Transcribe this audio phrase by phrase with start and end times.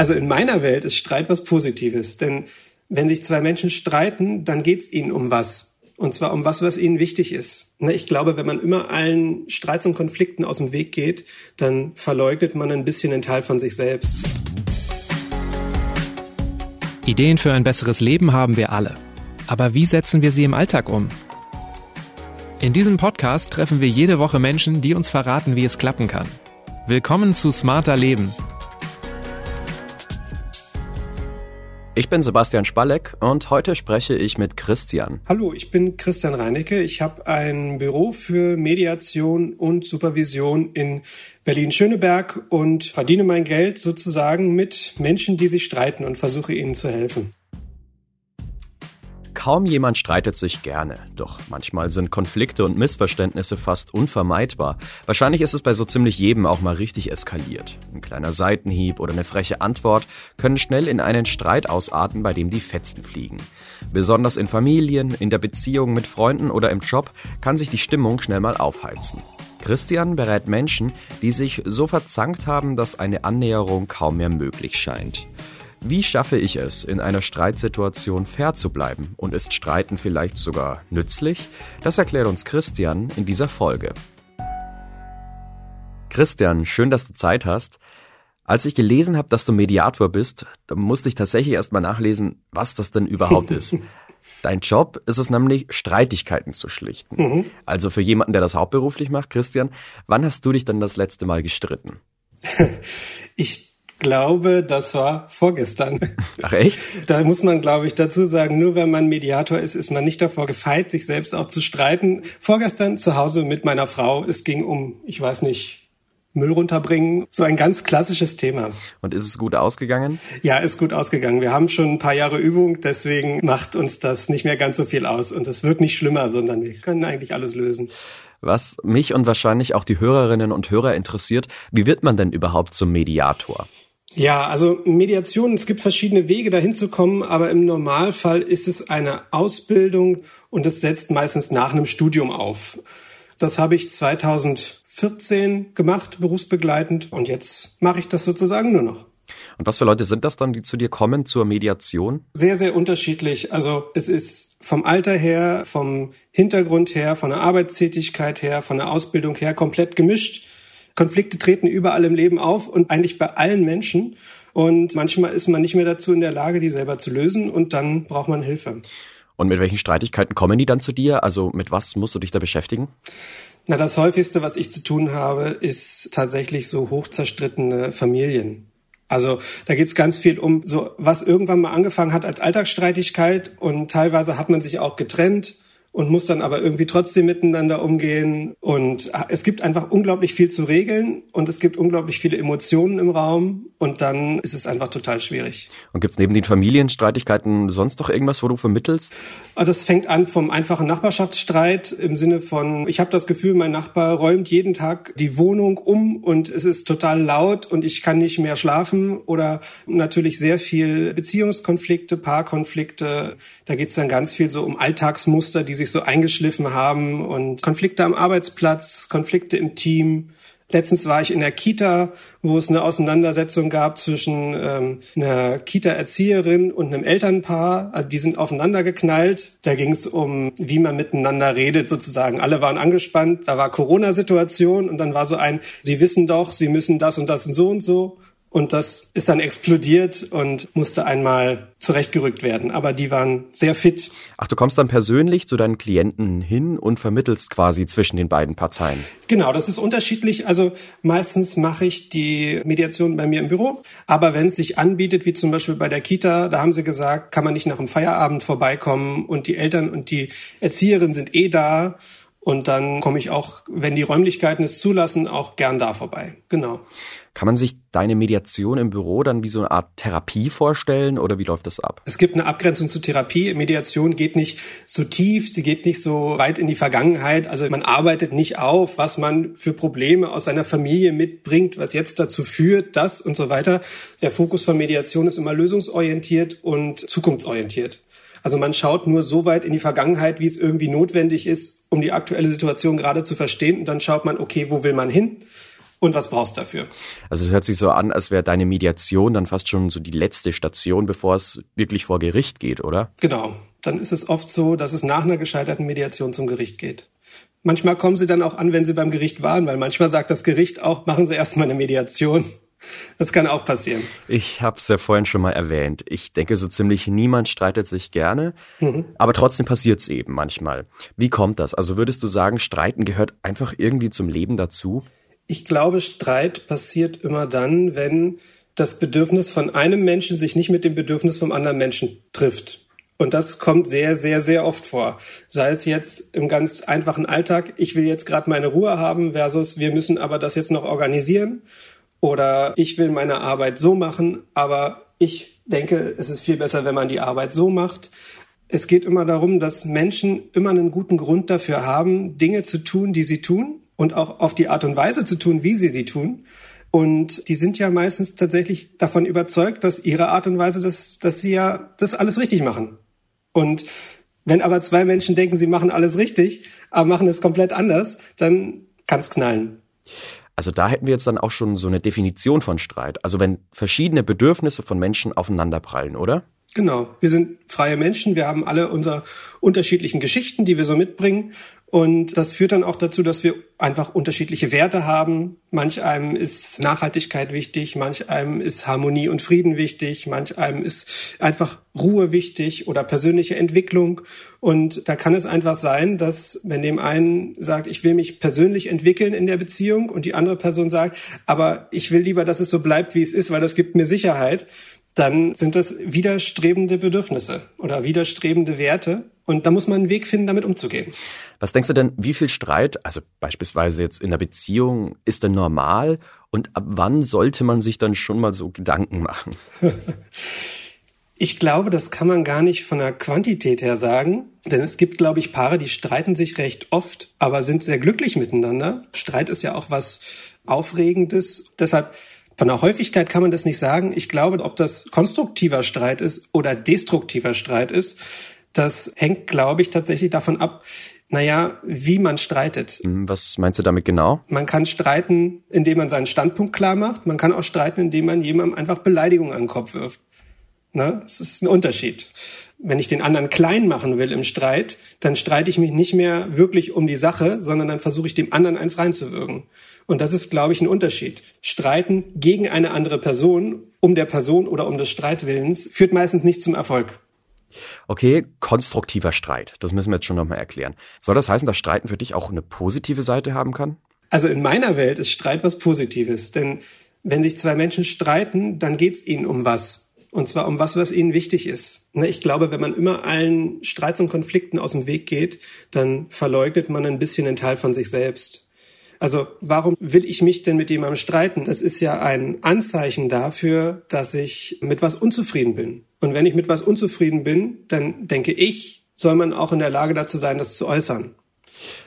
[0.00, 2.44] Also in meiner Welt ist Streit was Positives, denn
[2.88, 5.76] wenn sich zwei Menschen streiten, dann geht es ihnen um was.
[5.98, 7.74] Und zwar um was, was ihnen wichtig ist.
[7.80, 11.26] Ich glaube, wenn man immer allen Streits und Konflikten aus dem Weg geht,
[11.58, 14.16] dann verleugnet man ein bisschen einen Teil von sich selbst.
[17.04, 18.94] Ideen für ein besseres Leben haben wir alle.
[19.48, 21.10] Aber wie setzen wir sie im Alltag um?
[22.58, 26.26] In diesem Podcast treffen wir jede Woche Menschen, die uns verraten, wie es klappen kann.
[26.86, 28.32] Willkommen zu Smarter Leben,
[31.96, 35.20] Ich bin Sebastian Spalleck und heute spreche ich mit Christian.
[35.28, 36.80] Hallo, ich bin Christian Reinecke.
[36.80, 41.02] Ich habe ein Büro für Mediation und Supervision in
[41.42, 46.88] Berlin-Schöneberg und verdiene mein Geld sozusagen mit Menschen, die sich streiten und versuche ihnen zu
[46.88, 47.32] helfen.
[49.40, 54.76] Kaum jemand streitet sich gerne, doch manchmal sind Konflikte und Missverständnisse fast unvermeidbar.
[55.06, 57.78] Wahrscheinlich ist es bei so ziemlich jedem auch mal richtig eskaliert.
[57.94, 62.50] Ein kleiner Seitenhieb oder eine freche Antwort können schnell in einen Streit ausarten, bei dem
[62.50, 63.38] die Fetzen fliegen.
[63.90, 68.20] Besonders in Familien, in der Beziehung mit Freunden oder im Job kann sich die Stimmung
[68.20, 69.22] schnell mal aufheizen.
[69.62, 75.26] Christian berät Menschen, die sich so verzankt haben, dass eine Annäherung kaum mehr möglich scheint.
[75.82, 79.14] Wie schaffe ich es, in einer Streitsituation fair zu bleiben?
[79.16, 81.48] Und ist Streiten vielleicht sogar nützlich?
[81.80, 83.94] Das erklärt uns Christian in dieser Folge.
[86.10, 87.78] Christian, schön, dass du Zeit hast.
[88.44, 92.90] Als ich gelesen habe, dass du Mediator bist, musste ich tatsächlich erstmal nachlesen, was das
[92.90, 93.74] denn überhaupt ist.
[94.42, 97.22] Dein Job ist es nämlich, Streitigkeiten zu schlichten.
[97.22, 97.44] Mhm.
[97.64, 99.70] Also für jemanden, der das hauptberuflich macht, Christian,
[100.06, 102.00] wann hast du dich denn das letzte Mal gestritten?
[103.36, 103.69] ich
[104.00, 106.00] glaube, das war vorgestern.
[106.42, 106.78] Ach echt?
[107.06, 110.20] Da muss man, glaube ich, dazu sagen, nur wenn man Mediator ist, ist man nicht
[110.20, 112.22] davor gefeit, sich selbst auch zu streiten.
[112.40, 115.80] Vorgestern zu Hause mit meiner Frau, es ging um, ich weiß nicht,
[116.32, 117.26] Müll runterbringen.
[117.30, 118.70] So ein ganz klassisches Thema.
[119.00, 120.20] Und ist es gut ausgegangen?
[120.42, 121.40] Ja, ist gut ausgegangen.
[121.40, 124.84] Wir haben schon ein paar Jahre Übung, deswegen macht uns das nicht mehr ganz so
[124.84, 125.32] viel aus.
[125.32, 127.90] Und es wird nicht schlimmer, sondern wir können eigentlich alles lösen.
[128.40, 132.74] Was mich und wahrscheinlich auch die Hörerinnen und Hörer interessiert, wie wird man denn überhaupt
[132.74, 133.66] zum Mediator?
[134.14, 138.90] Ja, also Mediation, es gibt verschiedene Wege dahin zu kommen, aber im Normalfall ist es
[138.90, 142.78] eine Ausbildung und es setzt meistens nach einem Studium auf.
[143.38, 149.06] Das habe ich 2014 gemacht, berufsbegleitend, und jetzt mache ich das sozusagen nur noch.
[149.58, 152.24] Und was für Leute sind das dann, die zu dir kommen zur Mediation?
[152.34, 153.52] Sehr, sehr unterschiedlich.
[153.52, 158.90] Also es ist vom Alter her, vom Hintergrund her, von der Arbeitstätigkeit her, von der
[158.90, 160.46] Ausbildung her komplett gemischt.
[161.00, 164.16] Konflikte treten überall im Leben auf und eigentlich bei allen Menschen.
[164.52, 167.72] Und manchmal ist man nicht mehr dazu in der Lage, die selber zu lösen und
[167.72, 168.82] dann braucht man Hilfe.
[169.36, 171.24] Und mit welchen Streitigkeiten kommen die dann zu dir?
[171.24, 172.88] Also mit was musst du dich da beschäftigen?
[173.66, 178.66] Na, das häufigste, was ich zu tun habe, ist tatsächlich so hochzerstrittene Familien.
[179.08, 183.52] Also da geht es ganz viel um so, was irgendwann mal angefangen hat als Alltagsstreitigkeit
[183.58, 185.54] und teilweise hat man sich auch getrennt
[185.92, 188.54] und muss dann aber irgendwie trotzdem miteinander umgehen.
[188.60, 193.10] Und es gibt einfach unglaublich viel zu regeln und es gibt unglaublich viele Emotionen im
[193.10, 195.68] Raum und dann ist es einfach total schwierig.
[195.92, 199.14] Und gibt es neben den Familienstreitigkeiten sonst noch irgendwas, wo du vermittelst?
[199.54, 203.70] Also das fängt an vom einfachen Nachbarschaftsstreit im Sinne von, ich habe das Gefühl, mein
[203.70, 208.18] Nachbar räumt jeden Tag die Wohnung um und es ist total laut und ich kann
[208.18, 213.36] nicht mehr schlafen oder natürlich sehr viel Beziehungskonflikte, Paarkonflikte.
[213.64, 217.62] Da geht es dann ganz viel so um Alltagsmuster, die sich so eingeschliffen haben und
[217.62, 220.30] Konflikte am Arbeitsplatz, Konflikte im Team.
[220.72, 226.70] Letztens war ich in der Kita, wo es eine Auseinandersetzung gab zwischen ähm, einer Kita-Erzieherin
[226.70, 227.90] und einem Elternpaar.
[227.92, 229.52] Also die sind aufeinander geknallt.
[229.62, 232.40] Da ging es um, wie man miteinander redet, sozusagen.
[232.40, 233.48] Alle waren angespannt.
[233.48, 237.28] Da war Corona-Situation und dann war so ein, Sie wissen doch, Sie müssen das und
[237.28, 238.18] das und so und so.
[238.50, 242.72] Und das ist dann explodiert und musste einmal zurechtgerückt werden.
[242.72, 244.10] Aber die waren sehr fit.
[244.38, 248.56] Ach, du kommst dann persönlich zu deinen Klienten hin und vermittelst quasi zwischen den beiden
[248.56, 248.98] Parteien.
[249.28, 250.48] Genau, das ist unterschiedlich.
[250.48, 250.72] Also
[251.02, 253.82] meistens mache ich die Mediation bei mir im Büro.
[254.08, 257.30] Aber wenn es sich anbietet, wie zum Beispiel bei der Kita, da haben sie gesagt,
[257.30, 261.48] kann man nicht nach dem Feierabend vorbeikommen und die Eltern und die Erzieherin sind eh
[261.48, 261.98] da.
[262.40, 266.36] Und dann komme ich auch, wenn die Räumlichkeiten es zulassen, auch gern da vorbei.
[266.48, 266.80] Genau.
[267.34, 271.38] Kann man sich deine Mediation im Büro dann wie so eine Art Therapie vorstellen oder
[271.38, 272.02] wie läuft das ab?
[272.04, 273.54] Es gibt eine Abgrenzung zu Therapie.
[273.54, 277.46] Mediation geht nicht so tief, sie geht nicht so weit in die Vergangenheit.
[277.46, 282.18] Also man arbeitet nicht auf, was man für Probleme aus seiner Familie mitbringt, was jetzt
[282.18, 283.80] dazu führt, das und so weiter.
[284.22, 288.02] Der Fokus von Mediation ist immer lösungsorientiert und zukunftsorientiert.
[288.42, 292.00] Also man schaut nur so weit in die Vergangenheit, wie es irgendwie notwendig ist, um
[292.00, 293.80] die aktuelle Situation gerade zu verstehen.
[293.80, 295.44] Und dann schaut man, okay, wo will man hin?
[296.00, 296.86] und was brauchst du dafür.
[297.28, 300.10] Also es hört sich so an, als wäre deine Mediation dann fast schon so die
[300.10, 303.12] letzte Station, bevor es wirklich vor Gericht geht, oder?
[303.20, 303.54] Genau.
[303.82, 307.08] Dann ist es oft so, dass es nach einer gescheiterten Mediation zum Gericht geht.
[307.62, 310.44] Manchmal kommen sie dann auch an, wenn sie beim Gericht waren, weil manchmal sagt das
[310.44, 312.46] Gericht auch, machen Sie erstmal eine Mediation.
[313.18, 314.02] Das kann auch passieren.
[314.28, 316.02] Ich habe es ja vorhin schon mal erwähnt.
[316.06, 319.04] Ich denke, so ziemlich niemand streitet sich gerne, mhm.
[319.18, 320.86] aber trotzdem passiert es eben manchmal.
[321.16, 321.74] Wie kommt das?
[321.74, 325.04] Also würdest du sagen, Streiten gehört einfach irgendwie zum Leben dazu?
[325.46, 328.38] Ich glaube, Streit passiert immer dann, wenn
[328.74, 332.86] das Bedürfnis von einem Menschen sich nicht mit dem Bedürfnis vom anderen Menschen trifft.
[333.18, 335.18] Und das kommt sehr, sehr, sehr oft vor.
[335.46, 339.78] Sei es jetzt im ganz einfachen Alltag, ich will jetzt gerade meine Ruhe haben versus
[339.78, 341.60] wir müssen aber das jetzt noch organisieren.
[342.20, 346.94] Oder ich will meine Arbeit so machen, aber ich denke, es ist viel besser, wenn
[346.94, 348.10] man die Arbeit so macht.
[348.68, 353.12] Es geht immer darum, dass Menschen immer einen guten Grund dafür haben, Dinge zu tun,
[353.12, 356.04] die sie tun und auch auf die Art und Weise zu tun, wie sie sie
[356.04, 356.44] tun.
[356.90, 361.40] Und die sind ja meistens tatsächlich davon überzeugt, dass ihre Art und Weise, dass, dass
[361.40, 362.98] sie ja das alles richtig machen.
[363.52, 363.84] Und
[364.44, 368.86] wenn aber zwei Menschen denken, sie machen alles richtig, aber machen es komplett anders, dann
[369.06, 369.82] kann es knallen.
[370.60, 373.24] Also da hätten wir jetzt dann auch schon so eine Definition von Streit.
[373.24, 376.42] Also wenn verschiedene Bedürfnisse von Menschen aufeinanderprallen, oder?
[376.74, 377.08] Genau.
[377.20, 378.36] Wir sind freie Menschen.
[378.36, 379.22] Wir haben alle unsere
[379.60, 381.54] unterschiedlichen Geschichten, die wir so mitbringen.
[381.90, 385.56] Und das führt dann auch dazu, dass wir einfach unterschiedliche Werte haben.
[385.72, 391.08] Manch einem ist Nachhaltigkeit wichtig, manch einem ist Harmonie und Frieden wichtig, manch einem ist
[391.40, 394.20] einfach Ruhe wichtig oder persönliche Entwicklung.
[394.60, 398.88] Und da kann es einfach sein, dass wenn dem einen sagt, ich will mich persönlich
[398.88, 401.16] entwickeln in der Beziehung und die andere Person sagt,
[401.46, 404.06] aber ich will lieber, dass es so bleibt, wie es ist, weil das gibt mir
[404.06, 404.66] Sicherheit,
[405.14, 409.24] dann sind das widerstrebende Bedürfnisse oder widerstrebende Werte.
[409.44, 411.12] Und da muss man einen Weg finden, damit umzugehen.
[411.60, 415.52] Was denkst du denn, wie viel Streit, also beispielsweise jetzt in einer Beziehung, ist denn
[415.52, 416.18] normal?
[416.50, 419.52] Und ab wann sollte man sich dann schon mal so Gedanken machen?
[421.42, 424.50] Ich glaube, das kann man gar nicht von der Quantität her sagen.
[424.66, 428.36] Denn es gibt, glaube ich, Paare, die streiten sich recht oft, aber sind sehr glücklich
[428.36, 429.06] miteinander.
[429.14, 430.20] Streit ist ja auch was
[430.66, 431.72] Aufregendes.
[431.78, 432.14] Deshalb
[432.58, 434.12] von der Häufigkeit kann man das nicht sagen.
[434.14, 438.18] Ich glaube, ob das konstruktiver Streit ist oder destruktiver Streit ist,
[438.74, 440.84] das hängt, glaube ich, tatsächlich davon ab,
[441.30, 443.00] naja, wie man streitet.
[443.04, 444.40] Hm, was meinst du damit genau?
[444.48, 447.26] Man kann streiten, indem man seinen Standpunkt klar macht.
[447.26, 450.20] Man kann auch streiten, indem man jemandem einfach Beleidigungen an den Kopf wirft.
[450.92, 452.28] Na, das ist ein Unterschied.
[452.78, 456.56] Wenn ich den anderen klein machen will im Streit, dann streite ich mich nicht mehr
[456.56, 459.64] wirklich um die Sache, sondern dann versuche ich dem anderen eins reinzuwirken.
[460.06, 461.42] Und das ist, glaube ich, ein Unterschied.
[461.60, 466.60] Streiten gegen eine andere Person, um der Person oder um des Streitwillens, führt meistens nicht
[466.60, 467.20] zum Erfolg.
[468.08, 469.74] Okay, konstruktiver Streit.
[469.80, 470.94] Das müssen wir jetzt schon nochmal erklären.
[471.20, 473.96] Soll das heißen, dass Streiten für dich auch eine positive Seite haben kann?
[474.30, 476.52] Also in meiner Welt ist Streit was Positives.
[476.52, 476.80] Denn
[477.22, 480.12] wenn sich zwei Menschen streiten, dann geht es ihnen um was.
[480.30, 482.08] Und zwar um was, was ihnen wichtig ist.
[482.12, 485.58] Ich glaube, wenn man immer allen Streits und Konflikten aus dem Weg geht,
[485.90, 488.69] dann verleugnet man ein bisschen einen Teil von sich selbst.
[489.20, 491.64] Also warum will ich mich denn mit jemandem streiten?
[491.64, 496.04] Das ist ja ein Anzeichen dafür, dass ich mit was unzufrieden bin.
[496.20, 499.90] Und wenn ich mit was unzufrieden bin, dann denke ich, soll man auch in der
[499.90, 501.34] Lage dazu sein, das zu äußern.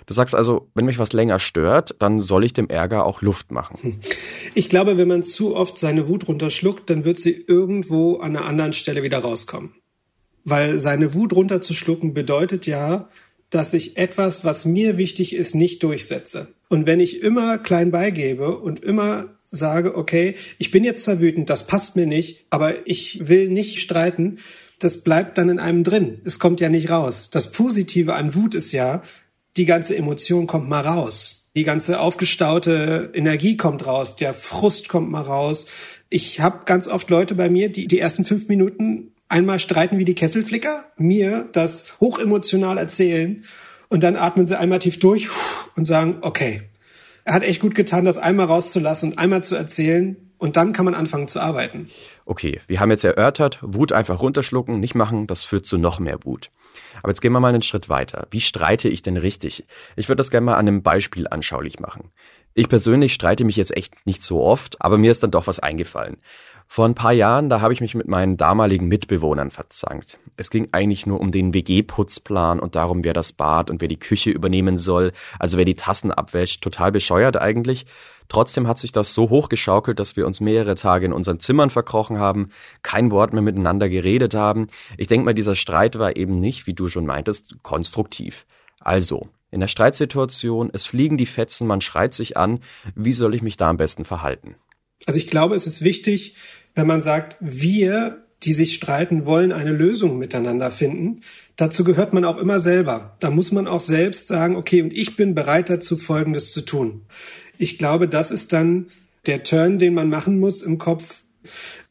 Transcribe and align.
Du 0.07 0.13
sagst 0.13 0.33
also, 0.33 0.69
wenn 0.73 0.85
mich 0.85 0.97
was 0.97 1.13
länger 1.13 1.39
stört, 1.39 1.95
dann 1.99 2.19
soll 2.19 2.43
ich 2.43 2.53
dem 2.53 2.69
Ärger 2.69 3.05
auch 3.05 3.21
Luft 3.21 3.51
machen. 3.51 3.99
Ich 4.55 4.69
glaube, 4.69 4.97
wenn 4.97 5.07
man 5.07 5.23
zu 5.23 5.55
oft 5.55 5.79
seine 5.79 6.07
Wut 6.07 6.27
runterschluckt, 6.27 6.87
dann 6.87 7.05
wird 7.05 7.19
sie 7.19 7.31
irgendwo 7.31 8.17
an 8.17 8.35
einer 8.35 8.45
anderen 8.45 8.73
Stelle 8.73 9.01
wieder 9.01 9.19
rauskommen. 9.19 9.73
Weil 10.43 10.79
seine 10.79 11.15
Wut 11.15 11.33
runterzuschlucken 11.33 12.13
bedeutet 12.13 12.67
ja, 12.67 13.07
dass 13.53 13.73
ich 13.73 13.97
etwas, 13.97 14.43
was 14.43 14.65
mir 14.65 14.97
wichtig 14.97 15.35
ist, 15.35 15.55
nicht 15.55 15.83
durchsetze. 15.83 16.47
Und 16.69 16.85
wenn 16.85 16.99
ich 16.99 17.21
immer 17.21 17.57
klein 17.57 17.91
beigebe 17.91 18.57
und 18.57 18.83
immer 18.83 19.35
sage, 19.43 19.95
okay, 19.95 20.35
ich 20.57 20.71
bin 20.71 20.83
jetzt 20.83 21.03
zwar 21.03 21.19
wütend, 21.19 21.49
das 21.49 21.67
passt 21.67 21.95
mir 21.95 22.07
nicht, 22.07 22.45
aber 22.49 22.87
ich 22.87 23.27
will 23.27 23.49
nicht 23.49 23.79
streiten, 23.79 24.39
das 24.79 25.03
bleibt 25.03 25.37
dann 25.37 25.49
in 25.49 25.59
einem 25.59 25.83
drin. 25.83 26.19
Es 26.25 26.39
kommt 26.39 26.59
ja 26.59 26.69
nicht 26.69 26.89
raus. 26.89 27.29
Das 27.29 27.51
Positive 27.51 28.15
an 28.15 28.33
Wut 28.33 28.55
ist 28.55 28.71
ja, 28.71 29.03
die 29.55 29.65
ganze 29.65 29.95
Emotion 29.95 30.47
kommt 30.47 30.67
mal 30.67 30.81
raus. 30.81 31.51
Die 31.55 31.63
ganze 31.63 31.99
aufgestaute 31.99 33.11
Energie 33.13 33.57
kommt 33.57 33.85
raus, 33.85 34.15
der 34.15 34.33
Frust 34.33 34.89
kommt 34.89 35.11
mal 35.11 35.21
raus. 35.21 35.67
Ich 36.09 36.39
habe 36.39 36.61
ganz 36.65 36.87
oft 36.87 37.11
Leute 37.11 37.35
bei 37.35 37.49
mir, 37.49 37.71
die 37.71 37.87
die 37.87 37.99
ersten 37.99 38.25
fünf 38.25 38.47
Minuten 38.47 39.12
einmal 39.29 39.59
streiten 39.59 39.97
wie 39.97 40.05
die 40.05 40.15
Kesselflicker, 40.15 40.85
mir 40.97 41.47
das 41.51 41.99
hochemotional 41.99 42.77
erzählen 42.77 43.43
und 43.89 44.03
dann 44.03 44.15
atmen 44.15 44.45
sie 44.45 44.57
einmal 44.57 44.79
tief 44.79 44.99
durch 44.99 45.27
und 45.75 45.85
sagen, 45.85 46.17
okay, 46.21 46.61
er 47.25 47.33
hat 47.33 47.43
echt 47.43 47.61
gut 47.61 47.75
getan, 47.75 48.05
das 48.05 48.17
einmal 48.17 48.47
rauszulassen 48.47 49.11
und 49.11 49.19
einmal 49.19 49.43
zu 49.43 49.55
erzählen 49.55 50.17
und 50.37 50.57
dann 50.57 50.73
kann 50.73 50.85
man 50.85 50.93
anfangen 50.93 51.27
zu 51.27 51.39
arbeiten. 51.39 51.87
Okay, 52.25 52.59
wir 52.67 52.79
haben 52.79 52.91
jetzt 52.91 53.05
erörtert, 53.05 53.59
Wut 53.61 53.93
einfach 53.93 54.21
runterschlucken, 54.21 54.79
nicht 54.79 54.95
machen, 54.95 55.25
das 55.25 55.43
führt 55.43 55.65
zu 55.65 55.77
noch 55.77 55.99
mehr 55.99 56.23
Wut. 56.23 56.51
Aber 57.01 57.09
jetzt 57.11 57.21
gehen 57.21 57.31
wir 57.31 57.39
mal 57.39 57.49
einen 57.49 57.61
Schritt 57.61 57.87
weiter. 57.87 58.27
Wie 58.31 58.41
streite 58.41 58.89
ich 58.89 59.01
denn 59.01 59.17
richtig? 59.17 59.65
Ich 59.95 60.09
würde 60.09 60.17
das 60.17 60.31
gerne 60.31 60.45
mal 60.45 60.55
an 60.55 60.67
einem 60.67 60.83
Beispiel 60.83 61.27
anschaulich 61.29 61.79
machen. 61.79 62.11
Ich 62.55 62.69
persönlich 62.69 63.13
streite 63.13 63.45
mich 63.45 63.55
jetzt 63.55 63.75
echt 63.75 64.05
nicht 64.05 64.21
so 64.21 64.41
oft, 64.41 64.81
aber 64.81 64.97
mir 64.97 65.11
ist 65.11 65.23
dann 65.23 65.31
doch 65.31 65.47
was 65.47 65.59
eingefallen. 65.59 66.17
Vor 66.75 66.85
ein 66.85 66.95
paar 66.95 67.13
Jahren, 67.13 67.49
da 67.49 67.61
habe 67.61 67.71
ich 67.71 67.81
mich 67.81 67.93
mit 67.93 68.07
meinen 68.07 68.35
damaligen 68.35 68.87
Mitbewohnern 68.87 69.51
verzankt. 69.51 70.17
Es 70.37 70.49
ging 70.49 70.69
eigentlich 70.71 71.05
nur 71.05 71.19
um 71.21 71.31
den 71.31 71.53
WG-Putzplan 71.53 72.59
und 72.59 72.73
darum, 72.73 73.03
wer 73.03 73.13
das 73.13 73.31
Bad 73.31 73.69
und 73.69 73.79
wer 73.79 73.87
die 73.87 73.99
Küche 73.99 74.31
übernehmen 74.31 74.79
soll, 74.79 75.11
also 75.37 75.59
wer 75.59 75.65
die 75.65 75.75
Tassen 75.75 76.11
abwäscht. 76.11 76.63
Total 76.63 76.91
bescheuert 76.91 77.37
eigentlich. 77.37 77.85
Trotzdem 78.27 78.67
hat 78.67 78.79
sich 78.79 78.91
das 78.91 79.13
so 79.13 79.29
hochgeschaukelt, 79.29 79.99
dass 79.99 80.15
wir 80.15 80.25
uns 80.25 80.41
mehrere 80.41 80.73
Tage 80.73 81.05
in 81.05 81.13
unseren 81.13 81.39
Zimmern 81.39 81.69
verkrochen 81.69 82.17
haben, 82.17 82.49
kein 82.81 83.11
Wort 83.11 83.33
mehr 83.33 83.43
miteinander 83.43 83.87
geredet 83.87 84.33
haben. 84.33 84.65
Ich 84.97 85.05
denke 85.05 85.25
mal, 85.25 85.35
dieser 85.35 85.55
Streit 85.55 85.99
war 85.99 86.17
eben 86.17 86.39
nicht, 86.39 86.65
wie 86.65 86.73
du 86.73 86.89
schon 86.89 87.05
meintest, 87.05 87.55
konstruktiv. 87.61 88.47
Also, 88.79 89.29
In 89.51 89.59
der 89.59 89.67
Streitsituation, 89.67 90.71
es 90.73 90.87
fliegen 90.87 91.17
die 91.17 91.27
Fetzen, 91.27 91.67
man 91.67 91.81
schreit 91.81 92.15
sich 92.15 92.35
an. 92.35 92.61
Wie 92.95 93.13
soll 93.13 93.35
ich 93.35 93.43
mich 93.43 93.57
da 93.57 93.69
am 93.69 93.77
besten 93.77 94.05
verhalten? 94.05 94.55
Also 95.05 95.19
ich 95.19 95.27
glaube, 95.27 95.55
es 95.55 95.67
ist 95.67 95.83
wichtig, 95.83 96.35
wenn 96.75 96.87
man 96.87 97.01
sagt, 97.01 97.37
wir, 97.39 98.23
die 98.43 98.53
sich 98.53 98.73
streiten, 98.73 99.25
wollen 99.25 99.51
eine 99.51 99.71
Lösung 99.71 100.17
miteinander 100.17 100.71
finden. 100.71 101.21
Dazu 101.55 101.83
gehört 101.83 102.13
man 102.13 102.25
auch 102.25 102.37
immer 102.37 102.59
selber. 102.59 103.15
Da 103.19 103.29
muss 103.29 103.51
man 103.51 103.67
auch 103.67 103.79
selbst 103.79 104.27
sagen, 104.27 104.55
okay, 104.55 104.81
und 104.81 104.93
ich 104.93 105.15
bin 105.15 105.35
bereit 105.35 105.69
dazu, 105.69 105.97
Folgendes 105.97 106.51
zu 106.51 106.61
tun. 106.61 107.03
Ich 107.57 107.77
glaube, 107.77 108.07
das 108.07 108.31
ist 108.31 108.53
dann 108.53 108.87
der 109.25 109.43
Turn, 109.43 109.79
den 109.79 109.93
man 109.93 110.09
machen 110.09 110.39
muss 110.39 110.61
im 110.61 110.77
Kopf, 110.77 111.23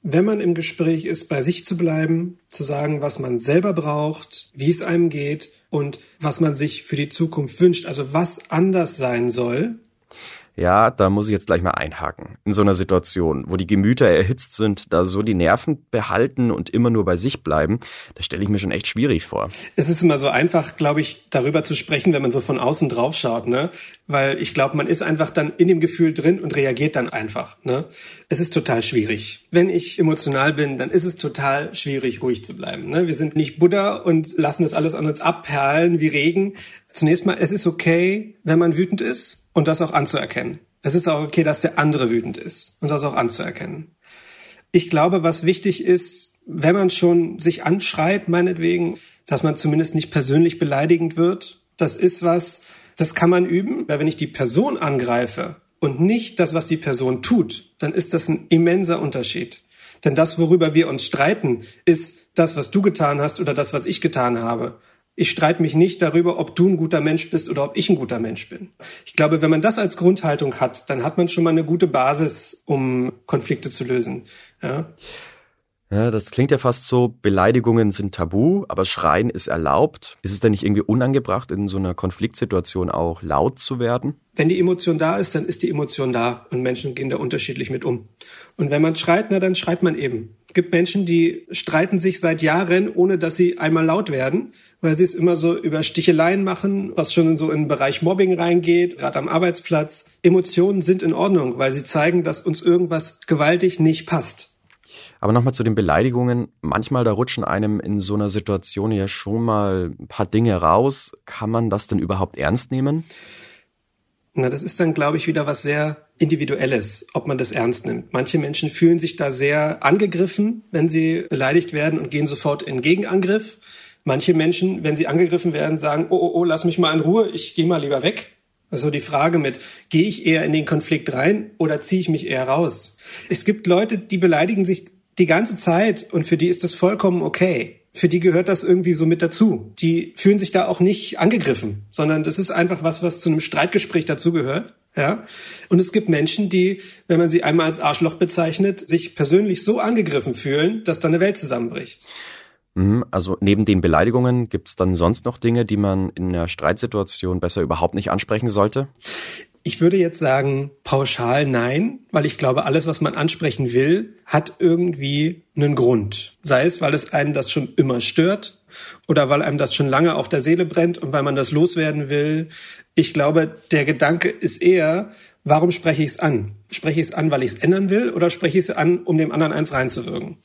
wenn 0.02 0.24
man 0.24 0.40
im 0.40 0.54
Gespräch 0.54 1.04
ist, 1.04 1.28
bei 1.28 1.42
sich 1.42 1.64
zu 1.64 1.76
bleiben, 1.76 2.38
zu 2.48 2.64
sagen, 2.64 3.00
was 3.00 3.18
man 3.18 3.38
selber 3.38 3.72
braucht, 3.72 4.50
wie 4.54 4.70
es 4.70 4.82
einem 4.82 5.08
geht 5.08 5.50
und 5.70 5.98
was 6.20 6.40
man 6.40 6.54
sich 6.54 6.82
für 6.82 6.96
die 6.96 7.08
Zukunft 7.08 7.60
wünscht, 7.60 7.86
also 7.86 8.12
was 8.12 8.50
anders 8.50 8.96
sein 8.96 9.30
soll, 9.30 9.78
ja, 10.54 10.90
da 10.90 11.08
muss 11.08 11.28
ich 11.28 11.32
jetzt 11.32 11.46
gleich 11.46 11.62
mal 11.62 11.70
einhaken. 11.70 12.36
In 12.44 12.52
so 12.52 12.60
einer 12.60 12.74
Situation, 12.74 13.44
wo 13.48 13.56
die 13.56 13.66
Gemüter 13.66 14.06
erhitzt 14.06 14.54
sind, 14.54 14.92
da 14.92 15.06
so 15.06 15.22
die 15.22 15.34
Nerven 15.34 15.86
behalten 15.90 16.50
und 16.50 16.70
immer 16.70 16.90
nur 16.90 17.04
bei 17.04 17.16
sich 17.16 17.42
bleiben, 17.42 17.80
das 18.14 18.26
stelle 18.26 18.42
ich 18.42 18.48
mir 18.48 18.58
schon 18.58 18.70
echt 18.70 18.86
schwierig 18.86 19.24
vor. 19.24 19.48
Es 19.76 19.88
ist 19.88 20.02
immer 20.02 20.18
so 20.18 20.28
einfach, 20.28 20.76
glaube 20.76 21.00
ich, 21.00 21.26
darüber 21.30 21.64
zu 21.64 21.74
sprechen, 21.74 22.12
wenn 22.12 22.22
man 22.22 22.32
so 22.32 22.40
von 22.40 22.58
außen 22.58 22.88
drauf 22.88 23.16
schaut, 23.16 23.46
ne? 23.46 23.70
Weil 24.06 24.40
ich 24.42 24.52
glaube, 24.52 24.76
man 24.76 24.86
ist 24.86 25.02
einfach 25.02 25.30
dann 25.30 25.50
in 25.50 25.68
dem 25.68 25.80
Gefühl 25.80 26.12
drin 26.12 26.40
und 26.40 26.54
reagiert 26.54 26.96
dann 26.96 27.08
einfach, 27.08 27.56
ne? 27.62 27.86
Es 28.28 28.38
ist 28.38 28.52
total 28.52 28.82
schwierig. 28.82 29.46
Wenn 29.50 29.70
ich 29.70 29.98
emotional 29.98 30.52
bin, 30.52 30.76
dann 30.76 30.90
ist 30.90 31.04
es 31.04 31.16
total 31.16 31.74
schwierig, 31.74 32.22
ruhig 32.22 32.44
zu 32.44 32.54
bleiben, 32.54 32.90
ne? 32.90 33.06
Wir 33.06 33.14
sind 33.14 33.36
nicht 33.36 33.58
Buddha 33.58 33.96
und 33.96 34.36
lassen 34.36 34.64
das 34.64 34.74
alles 34.74 34.94
an 34.94 35.06
uns 35.06 35.20
abperlen 35.20 36.00
wie 36.00 36.08
Regen. 36.08 36.54
Zunächst 36.92 37.26
mal, 37.26 37.36
es 37.38 37.50
ist 37.50 37.66
okay, 37.66 38.36
wenn 38.44 38.58
man 38.58 38.76
wütend 38.76 39.00
ist 39.00 39.48
und 39.52 39.68
das 39.68 39.80
auch 39.80 39.92
anzuerkennen. 39.92 40.58
Es 40.82 40.94
ist 40.94 41.08
auch 41.08 41.22
okay, 41.22 41.42
dass 41.42 41.60
der 41.60 41.78
andere 41.78 42.10
wütend 42.10 42.36
ist 42.36 42.76
und 42.80 42.90
das 42.90 43.04
auch 43.04 43.14
anzuerkennen. 43.14 43.94
Ich 44.72 44.90
glaube, 44.90 45.22
was 45.22 45.44
wichtig 45.44 45.84
ist, 45.84 46.40
wenn 46.46 46.74
man 46.74 46.90
schon 46.90 47.38
sich 47.38 47.64
anschreit, 47.64 48.28
meinetwegen, 48.28 48.98
dass 49.26 49.42
man 49.42 49.56
zumindest 49.56 49.94
nicht 49.94 50.10
persönlich 50.10 50.58
beleidigend 50.58 51.16
wird. 51.16 51.62
Das 51.76 51.96
ist 51.96 52.22
was, 52.22 52.62
das 52.96 53.14
kann 53.14 53.30
man 53.30 53.46
üben, 53.46 53.88
weil 53.88 53.98
wenn 53.98 54.08
ich 54.08 54.16
die 54.16 54.26
Person 54.26 54.76
angreife 54.76 55.56
und 55.78 56.00
nicht 56.00 56.40
das, 56.40 56.52
was 56.52 56.66
die 56.66 56.76
Person 56.76 57.22
tut, 57.22 57.74
dann 57.78 57.92
ist 57.92 58.12
das 58.12 58.28
ein 58.28 58.46
immenser 58.48 59.00
Unterschied. 59.00 59.62
Denn 60.04 60.14
das, 60.14 60.38
worüber 60.38 60.74
wir 60.74 60.88
uns 60.88 61.04
streiten, 61.04 61.62
ist 61.84 62.18
das, 62.34 62.56
was 62.56 62.70
du 62.70 62.82
getan 62.82 63.20
hast 63.20 63.40
oder 63.40 63.54
das, 63.54 63.72
was 63.72 63.86
ich 63.86 64.00
getan 64.00 64.38
habe 64.40 64.80
ich 65.14 65.30
streite 65.30 65.60
mich 65.60 65.74
nicht 65.74 66.00
darüber, 66.00 66.38
ob 66.38 66.56
du 66.56 66.68
ein 66.68 66.76
guter 66.76 67.00
Mensch 67.00 67.30
bist 67.30 67.50
oder 67.50 67.64
ob 67.64 67.76
ich 67.76 67.90
ein 67.90 67.96
guter 67.96 68.18
Mensch 68.18 68.48
bin. 68.48 68.70
Ich 69.04 69.14
glaube, 69.14 69.42
wenn 69.42 69.50
man 69.50 69.60
das 69.60 69.78
als 69.78 69.96
Grundhaltung 69.96 70.54
hat, 70.60 70.88
dann 70.88 71.02
hat 71.02 71.18
man 71.18 71.28
schon 71.28 71.44
mal 71.44 71.50
eine 71.50 71.64
gute 71.64 71.86
Basis, 71.86 72.62
um 72.64 73.12
Konflikte 73.26 73.70
zu 73.70 73.84
lösen. 73.84 74.24
Ja. 74.62 74.92
Ja, 75.92 76.10
das 76.10 76.30
klingt 76.30 76.50
ja 76.50 76.56
fast 76.56 76.86
so, 76.86 77.14
Beleidigungen 77.20 77.90
sind 77.90 78.14
tabu, 78.14 78.64
aber 78.68 78.86
Schreien 78.86 79.28
ist 79.28 79.48
erlaubt. 79.48 80.16
Ist 80.22 80.32
es 80.32 80.40
denn 80.40 80.52
nicht 80.52 80.62
irgendwie 80.62 80.80
unangebracht, 80.80 81.50
in 81.50 81.68
so 81.68 81.76
einer 81.76 81.92
Konfliktsituation 81.92 82.88
auch 82.88 83.20
laut 83.20 83.58
zu 83.58 83.78
werden? 83.78 84.14
Wenn 84.34 84.48
die 84.48 84.58
Emotion 84.58 84.96
da 84.96 85.18
ist, 85.18 85.34
dann 85.34 85.44
ist 85.44 85.62
die 85.62 85.68
Emotion 85.68 86.14
da 86.14 86.46
und 86.50 86.62
Menschen 86.62 86.94
gehen 86.94 87.10
da 87.10 87.18
unterschiedlich 87.18 87.68
mit 87.68 87.84
um. 87.84 88.08
Und 88.56 88.70
wenn 88.70 88.80
man 88.80 88.96
schreit, 88.96 89.26
na, 89.28 89.38
dann 89.38 89.54
schreit 89.54 89.82
man 89.82 89.94
eben. 89.94 90.34
Gibt 90.54 90.72
Menschen, 90.72 91.06
die 91.06 91.46
streiten 91.50 91.98
sich 91.98 92.20
seit 92.20 92.42
Jahren, 92.42 92.92
ohne 92.92 93.18
dass 93.18 93.36
sie 93.36 93.58
einmal 93.58 93.84
laut 93.84 94.10
werden 94.10 94.52
weil 94.82 94.96
sie 94.96 95.04
es 95.04 95.14
immer 95.14 95.36
so 95.36 95.56
über 95.56 95.82
Sticheleien 95.82 96.44
machen, 96.44 96.92
was 96.96 97.14
schon 97.14 97.36
so 97.36 97.50
in 97.50 97.62
den 97.62 97.68
Bereich 97.68 98.02
Mobbing 98.02 98.38
reingeht, 98.38 98.98
gerade 98.98 99.18
am 99.18 99.28
Arbeitsplatz. 99.28 100.18
Emotionen 100.22 100.82
sind 100.82 101.04
in 101.04 101.14
Ordnung, 101.14 101.58
weil 101.58 101.72
sie 101.72 101.84
zeigen, 101.84 102.24
dass 102.24 102.40
uns 102.40 102.60
irgendwas 102.60 103.20
gewaltig 103.26 103.78
nicht 103.78 104.06
passt. 104.06 104.58
Aber 105.20 105.32
nochmal 105.32 105.54
zu 105.54 105.62
den 105.62 105.76
Beleidigungen. 105.76 106.48
Manchmal, 106.62 107.04
da 107.04 107.12
rutschen 107.12 107.44
einem 107.44 107.78
in 107.78 108.00
so 108.00 108.14
einer 108.14 108.28
Situation 108.28 108.90
ja 108.90 109.06
schon 109.06 109.42
mal 109.42 109.92
ein 109.98 110.08
paar 110.08 110.26
Dinge 110.26 110.56
raus. 110.56 111.12
Kann 111.26 111.48
man 111.48 111.70
das 111.70 111.86
denn 111.86 112.00
überhaupt 112.00 112.36
ernst 112.36 112.72
nehmen? 112.72 113.04
Na, 114.34 114.48
das 114.48 114.62
ist 114.62 114.80
dann, 114.80 114.94
glaube 114.94 115.18
ich, 115.18 115.26
wieder 115.26 115.46
was 115.46 115.62
sehr 115.62 116.08
Individuelles, 116.18 117.06
ob 117.12 117.26
man 117.26 117.36
das 117.36 117.52
ernst 117.52 117.84
nimmt. 117.84 118.12
Manche 118.12 118.38
Menschen 118.38 118.70
fühlen 118.70 118.98
sich 118.98 119.16
da 119.16 119.30
sehr 119.30 119.84
angegriffen, 119.84 120.64
wenn 120.70 120.88
sie 120.88 121.26
beleidigt 121.28 121.74
werden 121.74 121.98
und 121.98 122.10
gehen 122.10 122.26
sofort 122.26 122.62
in 122.62 122.80
Gegenangriff. 122.80 123.58
Manche 124.04 124.32
Menschen, 124.32 124.84
wenn 124.84 124.96
sie 124.96 125.06
angegriffen 125.06 125.52
werden, 125.52 125.76
sagen, 125.76 126.06
oh, 126.08 126.16
oh, 126.16 126.30
oh, 126.34 126.44
lass 126.44 126.64
mich 126.64 126.78
mal 126.78 126.94
in 126.94 127.00
Ruhe, 127.00 127.28
ich 127.28 127.54
gehe 127.54 127.66
mal 127.66 127.82
lieber 127.82 128.02
weg. 128.02 128.32
Also 128.70 128.88
die 128.88 129.00
Frage 129.00 129.38
mit, 129.38 129.60
gehe 129.90 130.08
ich 130.08 130.24
eher 130.24 130.44
in 130.44 130.52
den 130.52 130.64
Konflikt 130.64 131.12
rein 131.12 131.50
oder 131.58 131.82
ziehe 131.82 132.00
ich 132.00 132.08
mich 132.08 132.26
eher 132.26 132.44
raus? 132.44 132.96
Es 133.28 133.44
gibt 133.44 133.66
Leute, 133.66 133.98
die 133.98 134.16
beleidigen 134.16 134.64
sich 134.64 134.86
die 135.18 135.26
ganze 135.26 135.56
Zeit 135.56 136.10
und 136.10 136.26
für 136.26 136.38
die 136.38 136.48
ist 136.48 136.64
das 136.64 136.74
vollkommen 136.74 137.20
okay. 137.20 137.81
Für 137.94 138.08
die 138.08 138.20
gehört 138.20 138.48
das 138.48 138.64
irgendwie 138.64 138.94
so 138.94 139.04
mit 139.04 139.20
dazu. 139.20 139.72
Die 139.78 140.14
fühlen 140.16 140.38
sich 140.38 140.50
da 140.50 140.66
auch 140.66 140.80
nicht 140.80 141.18
angegriffen, 141.18 141.82
sondern 141.90 142.22
das 142.22 142.38
ist 142.38 142.50
einfach 142.50 142.82
was, 142.82 143.02
was 143.02 143.20
zu 143.20 143.28
einem 143.28 143.40
Streitgespräch 143.40 144.06
dazugehört. 144.06 144.74
Ja. 144.96 145.26
Und 145.68 145.78
es 145.78 145.92
gibt 145.92 146.08
Menschen, 146.08 146.48
die, 146.48 146.80
wenn 147.06 147.18
man 147.18 147.28
sie 147.28 147.44
einmal 147.44 147.66
als 147.66 147.80
Arschloch 147.80 148.14
bezeichnet, 148.14 148.88
sich 148.88 149.14
persönlich 149.14 149.64
so 149.64 149.78
angegriffen 149.78 150.34
fühlen, 150.34 150.84
dass 150.84 151.00
dann 151.00 151.12
eine 151.12 151.20
Welt 151.20 151.36
zusammenbricht. 151.36 152.06
Mhm, 152.74 153.04
also 153.10 153.36
neben 153.40 153.64
den 153.64 153.80
Beleidigungen 153.80 154.48
gibt 154.48 154.68
es 154.68 154.76
dann 154.76 154.94
sonst 154.94 155.24
noch 155.24 155.38
Dinge, 155.38 155.64
die 155.64 155.76
man 155.76 156.10
in 156.14 156.28
einer 156.28 156.48
Streitsituation 156.48 157.40
besser 157.40 157.60
überhaupt 157.60 157.94
nicht 157.94 158.10
ansprechen 158.10 158.50
sollte? 158.50 158.88
Ich 159.64 159.80
würde 159.80 159.96
jetzt 159.96 160.18
sagen, 160.18 160.72
pauschal 160.82 161.46
nein, 161.46 162.00
weil 162.10 162.26
ich 162.26 162.36
glaube, 162.36 162.64
alles, 162.64 162.86
was 162.86 163.00
man 163.00 163.14
ansprechen 163.14 163.72
will, 163.72 164.16
hat 164.26 164.54
irgendwie 164.58 165.44
einen 165.54 165.76
Grund. 165.76 166.36
Sei 166.42 166.66
es, 166.66 166.80
weil 166.80 166.94
es 166.94 167.12
einen 167.12 167.32
das 167.32 167.50
schon 167.50 167.72
immer 167.76 168.00
stört 168.00 168.58
oder 169.06 169.28
weil 169.28 169.42
einem 169.42 169.58
das 169.58 169.74
schon 169.74 169.88
lange 169.88 170.14
auf 170.16 170.28
der 170.28 170.42
Seele 170.42 170.66
brennt 170.66 170.98
und 170.98 171.12
weil 171.12 171.22
man 171.22 171.36
das 171.36 171.52
loswerden 171.52 172.10
will. 172.10 172.48
Ich 172.94 173.14
glaube, 173.14 173.56
der 173.70 173.84
Gedanke 173.84 174.28
ist 174.28 174.60
eher, 174.60 175.10
warum 175.44 175.70
spreche 175.70 176.02
ich 176.02 176.10
es 176.10 176.18
an? 176.18 176.56
Spreche 176.70 177.00
ich 177.00 177.06
es 177.06 177.14
an, 177.14 177.30
weil 177.30 177.44
ich 177.44 177.52
es 177.52 177.58
ändern 177.58 177.88
will 177.88 178.10
oder 178.10 178.30
spreche 178.30 178.58
ich 178.58 178.68
es 178.68 178.70
an, 178.70 178.98
um 179.04 179.16
dem 179.16 179.30
anderen 179.30 179.52
eins 179.52 179.72
reinzuwirken? 179.72 180.38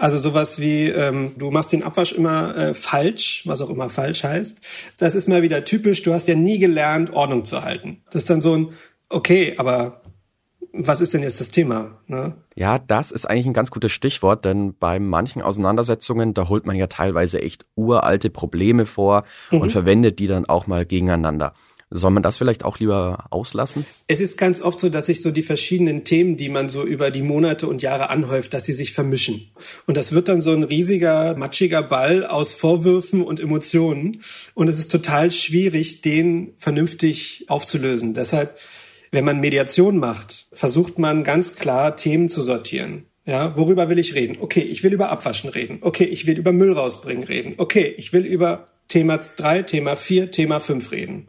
Also 0.00 0.16
sowas 0.16 0.58
wie, 0.58 0.86
ähm, 0.86 1.32
du 1.36 1.50
machst 1.50 1.74
den 1.74 1.82
Abwasch 1.82 2.12
immer 2.12 2.56
äh, 2.56 2.74
falsch, 2.74 3.42
was 3.44 3.60
auch 3.60 3.68
immer 3.68 3.90
falsch 3.90 4.24
heißt. 4.24 4.58
Das 4.96 5.14
ist 5.14 5.28
mal 5.28 5.42
wieder 5.42 5.66
typisch. 5.66 6.02
Du 6.02 6.14
hast 6.14 6.26
ja 6.26 6.34
nie 6.34 6.58
gelernt, 6.58 7.12
Ordnung 7.12 7.44
zu 7.44 7.62
halten. 7.62 8.02
Das 8.06 8.22
ist 8.22 8.30
dann 8.30 8.40
so 8.40 8.56
ein, 8.56 8.68
okay, 9.10 9.56
aber 9.58 10.00
was 10.72 11.02
ist 11.02 11.12
denn 11.12 11.22
jetzt 11.22 11.38
das 11.38 11.50
Thema? 11.50 11.98
Ne? 12.06 12.32
Ja, 12.54 12.78
das 12.78 13.10
ist 13.10 13.28
eigentlich 13.28 13.46
ein 13.46 13.52
ganz 13.52 13.70
gutes 13.70 13.92
Stichwort, 13.92 14.46
denn 14.46 14.74
bei 14.78 14.98
manchen 14.98 15.42
Auseinandersetzungen, 15.42 16.32
da 16.32 16.48
holt 16.48 16.64
man 16.64 16.76
ja 16.76 16.86
teilweise 16.86 17.42
echt 17.42 17.66
uralte 17.74 18.30
Probleme 18.30 18.86
vor 18.86 19.24
mhm. 19.50 19.60
und 19.60 19.72
verwendet 19.72 20.18
die 20.18 20.28
dann 20.28 20.46
auch 20.46 20.66
mal 20.66 20.86
gegeneinander. 20.86 21.52
Soll 21.92 22.12
man 22.12 22.22
das 22.22 22.38
vielleicht 22.38 22.64
auch 22.64 22.78
lieber 22.78 23.26
auslassen? 23.30 23.84
Es 24.06 24.20
ist 24.20 24.38
ganz 24.38 24.62
oft 24.62 24.78
so, 24.78 24.88
dass 24.88 25.06
sich 25.06 25.22
so 25.22 25.32
die 25.32 25.42
verschiedenen 25.42 26.04
Themen, 26.04 26.36
die 26.36 26.48
man 26.48 26.68
so 26.68 26.84
über 26.84 27.10
die 27.10 27.22
Monate 27.22 27.66
und 27.66 27.82
Jahre 27.82 28.10
anhäuft, 28.10 28.54
dass 28.54 28.64
sie 28.64 28.72
sich 28.72 28.92
vermischen. 28.92 29.50
Und 29.86 29.96
das 29.96 30.12
wird 30.12 30.28
dann 30.28 30.40
so 30.40 30.52
ein 30.52 30.62
riesiger, 30.62 31.36
matschiger 31.36 31.82
Ball 31.82 32.24
aus 32.24 32.54
Vorwürfen 32.54 33.22
und 33.22 33.40
Emotionen. 33.40 34.22
Und 34.54 34.68
es 34.68 34.78
ist 34.78 34.92
total 34.92 35.32
schwierig, 35.32 36.00
den 36.00 36.52
vernünftig 36.56 37.46
aufzulösen. 37.48 38.14
Deshalb, 38.14 38.56
wenn 39.10 39.24
man 39.24 39.40
Mediation 39.40 39.98
macht, 39.98 40.46
versucht 40.52 41.00
man 41.00 41.24
ganz 41.24 41.56
klar 41.56 41.96
Themen 41.96 42.28
zu 42.28 42.42
sortieren. 42.42 43.06
Ja, 43.26 43.56
worüber 43.56 43.88
will 43.88 43.98
ich 43.98 44.14
reden? 44.14 44.36
Okay, 44.40 44.60
ich 44.60 44.84
will 44.84 44.92
über 44.92 45.10
Abwaschen 45.10 45.50
reden. 45.50 45.78
Okay, 45.80 46.04
ich 46.04 46.26
will 46.26 46.38
über 46.38 46.52
Müll 46.52 46.72
rausbringen 46.72 47.24
reden. 47.24 47.54
Okay, 47.56 47.92
ich 47.96 48.12
will 48.12 48.24
über 48.24 48.68
Thema 48.90 49.18
3, 49.18 49.62
Thema 49.62 49.96
4, 49.96 50.30
Thema 50.30 50.60
5 50.60 50.92
reden. 50.92 51.26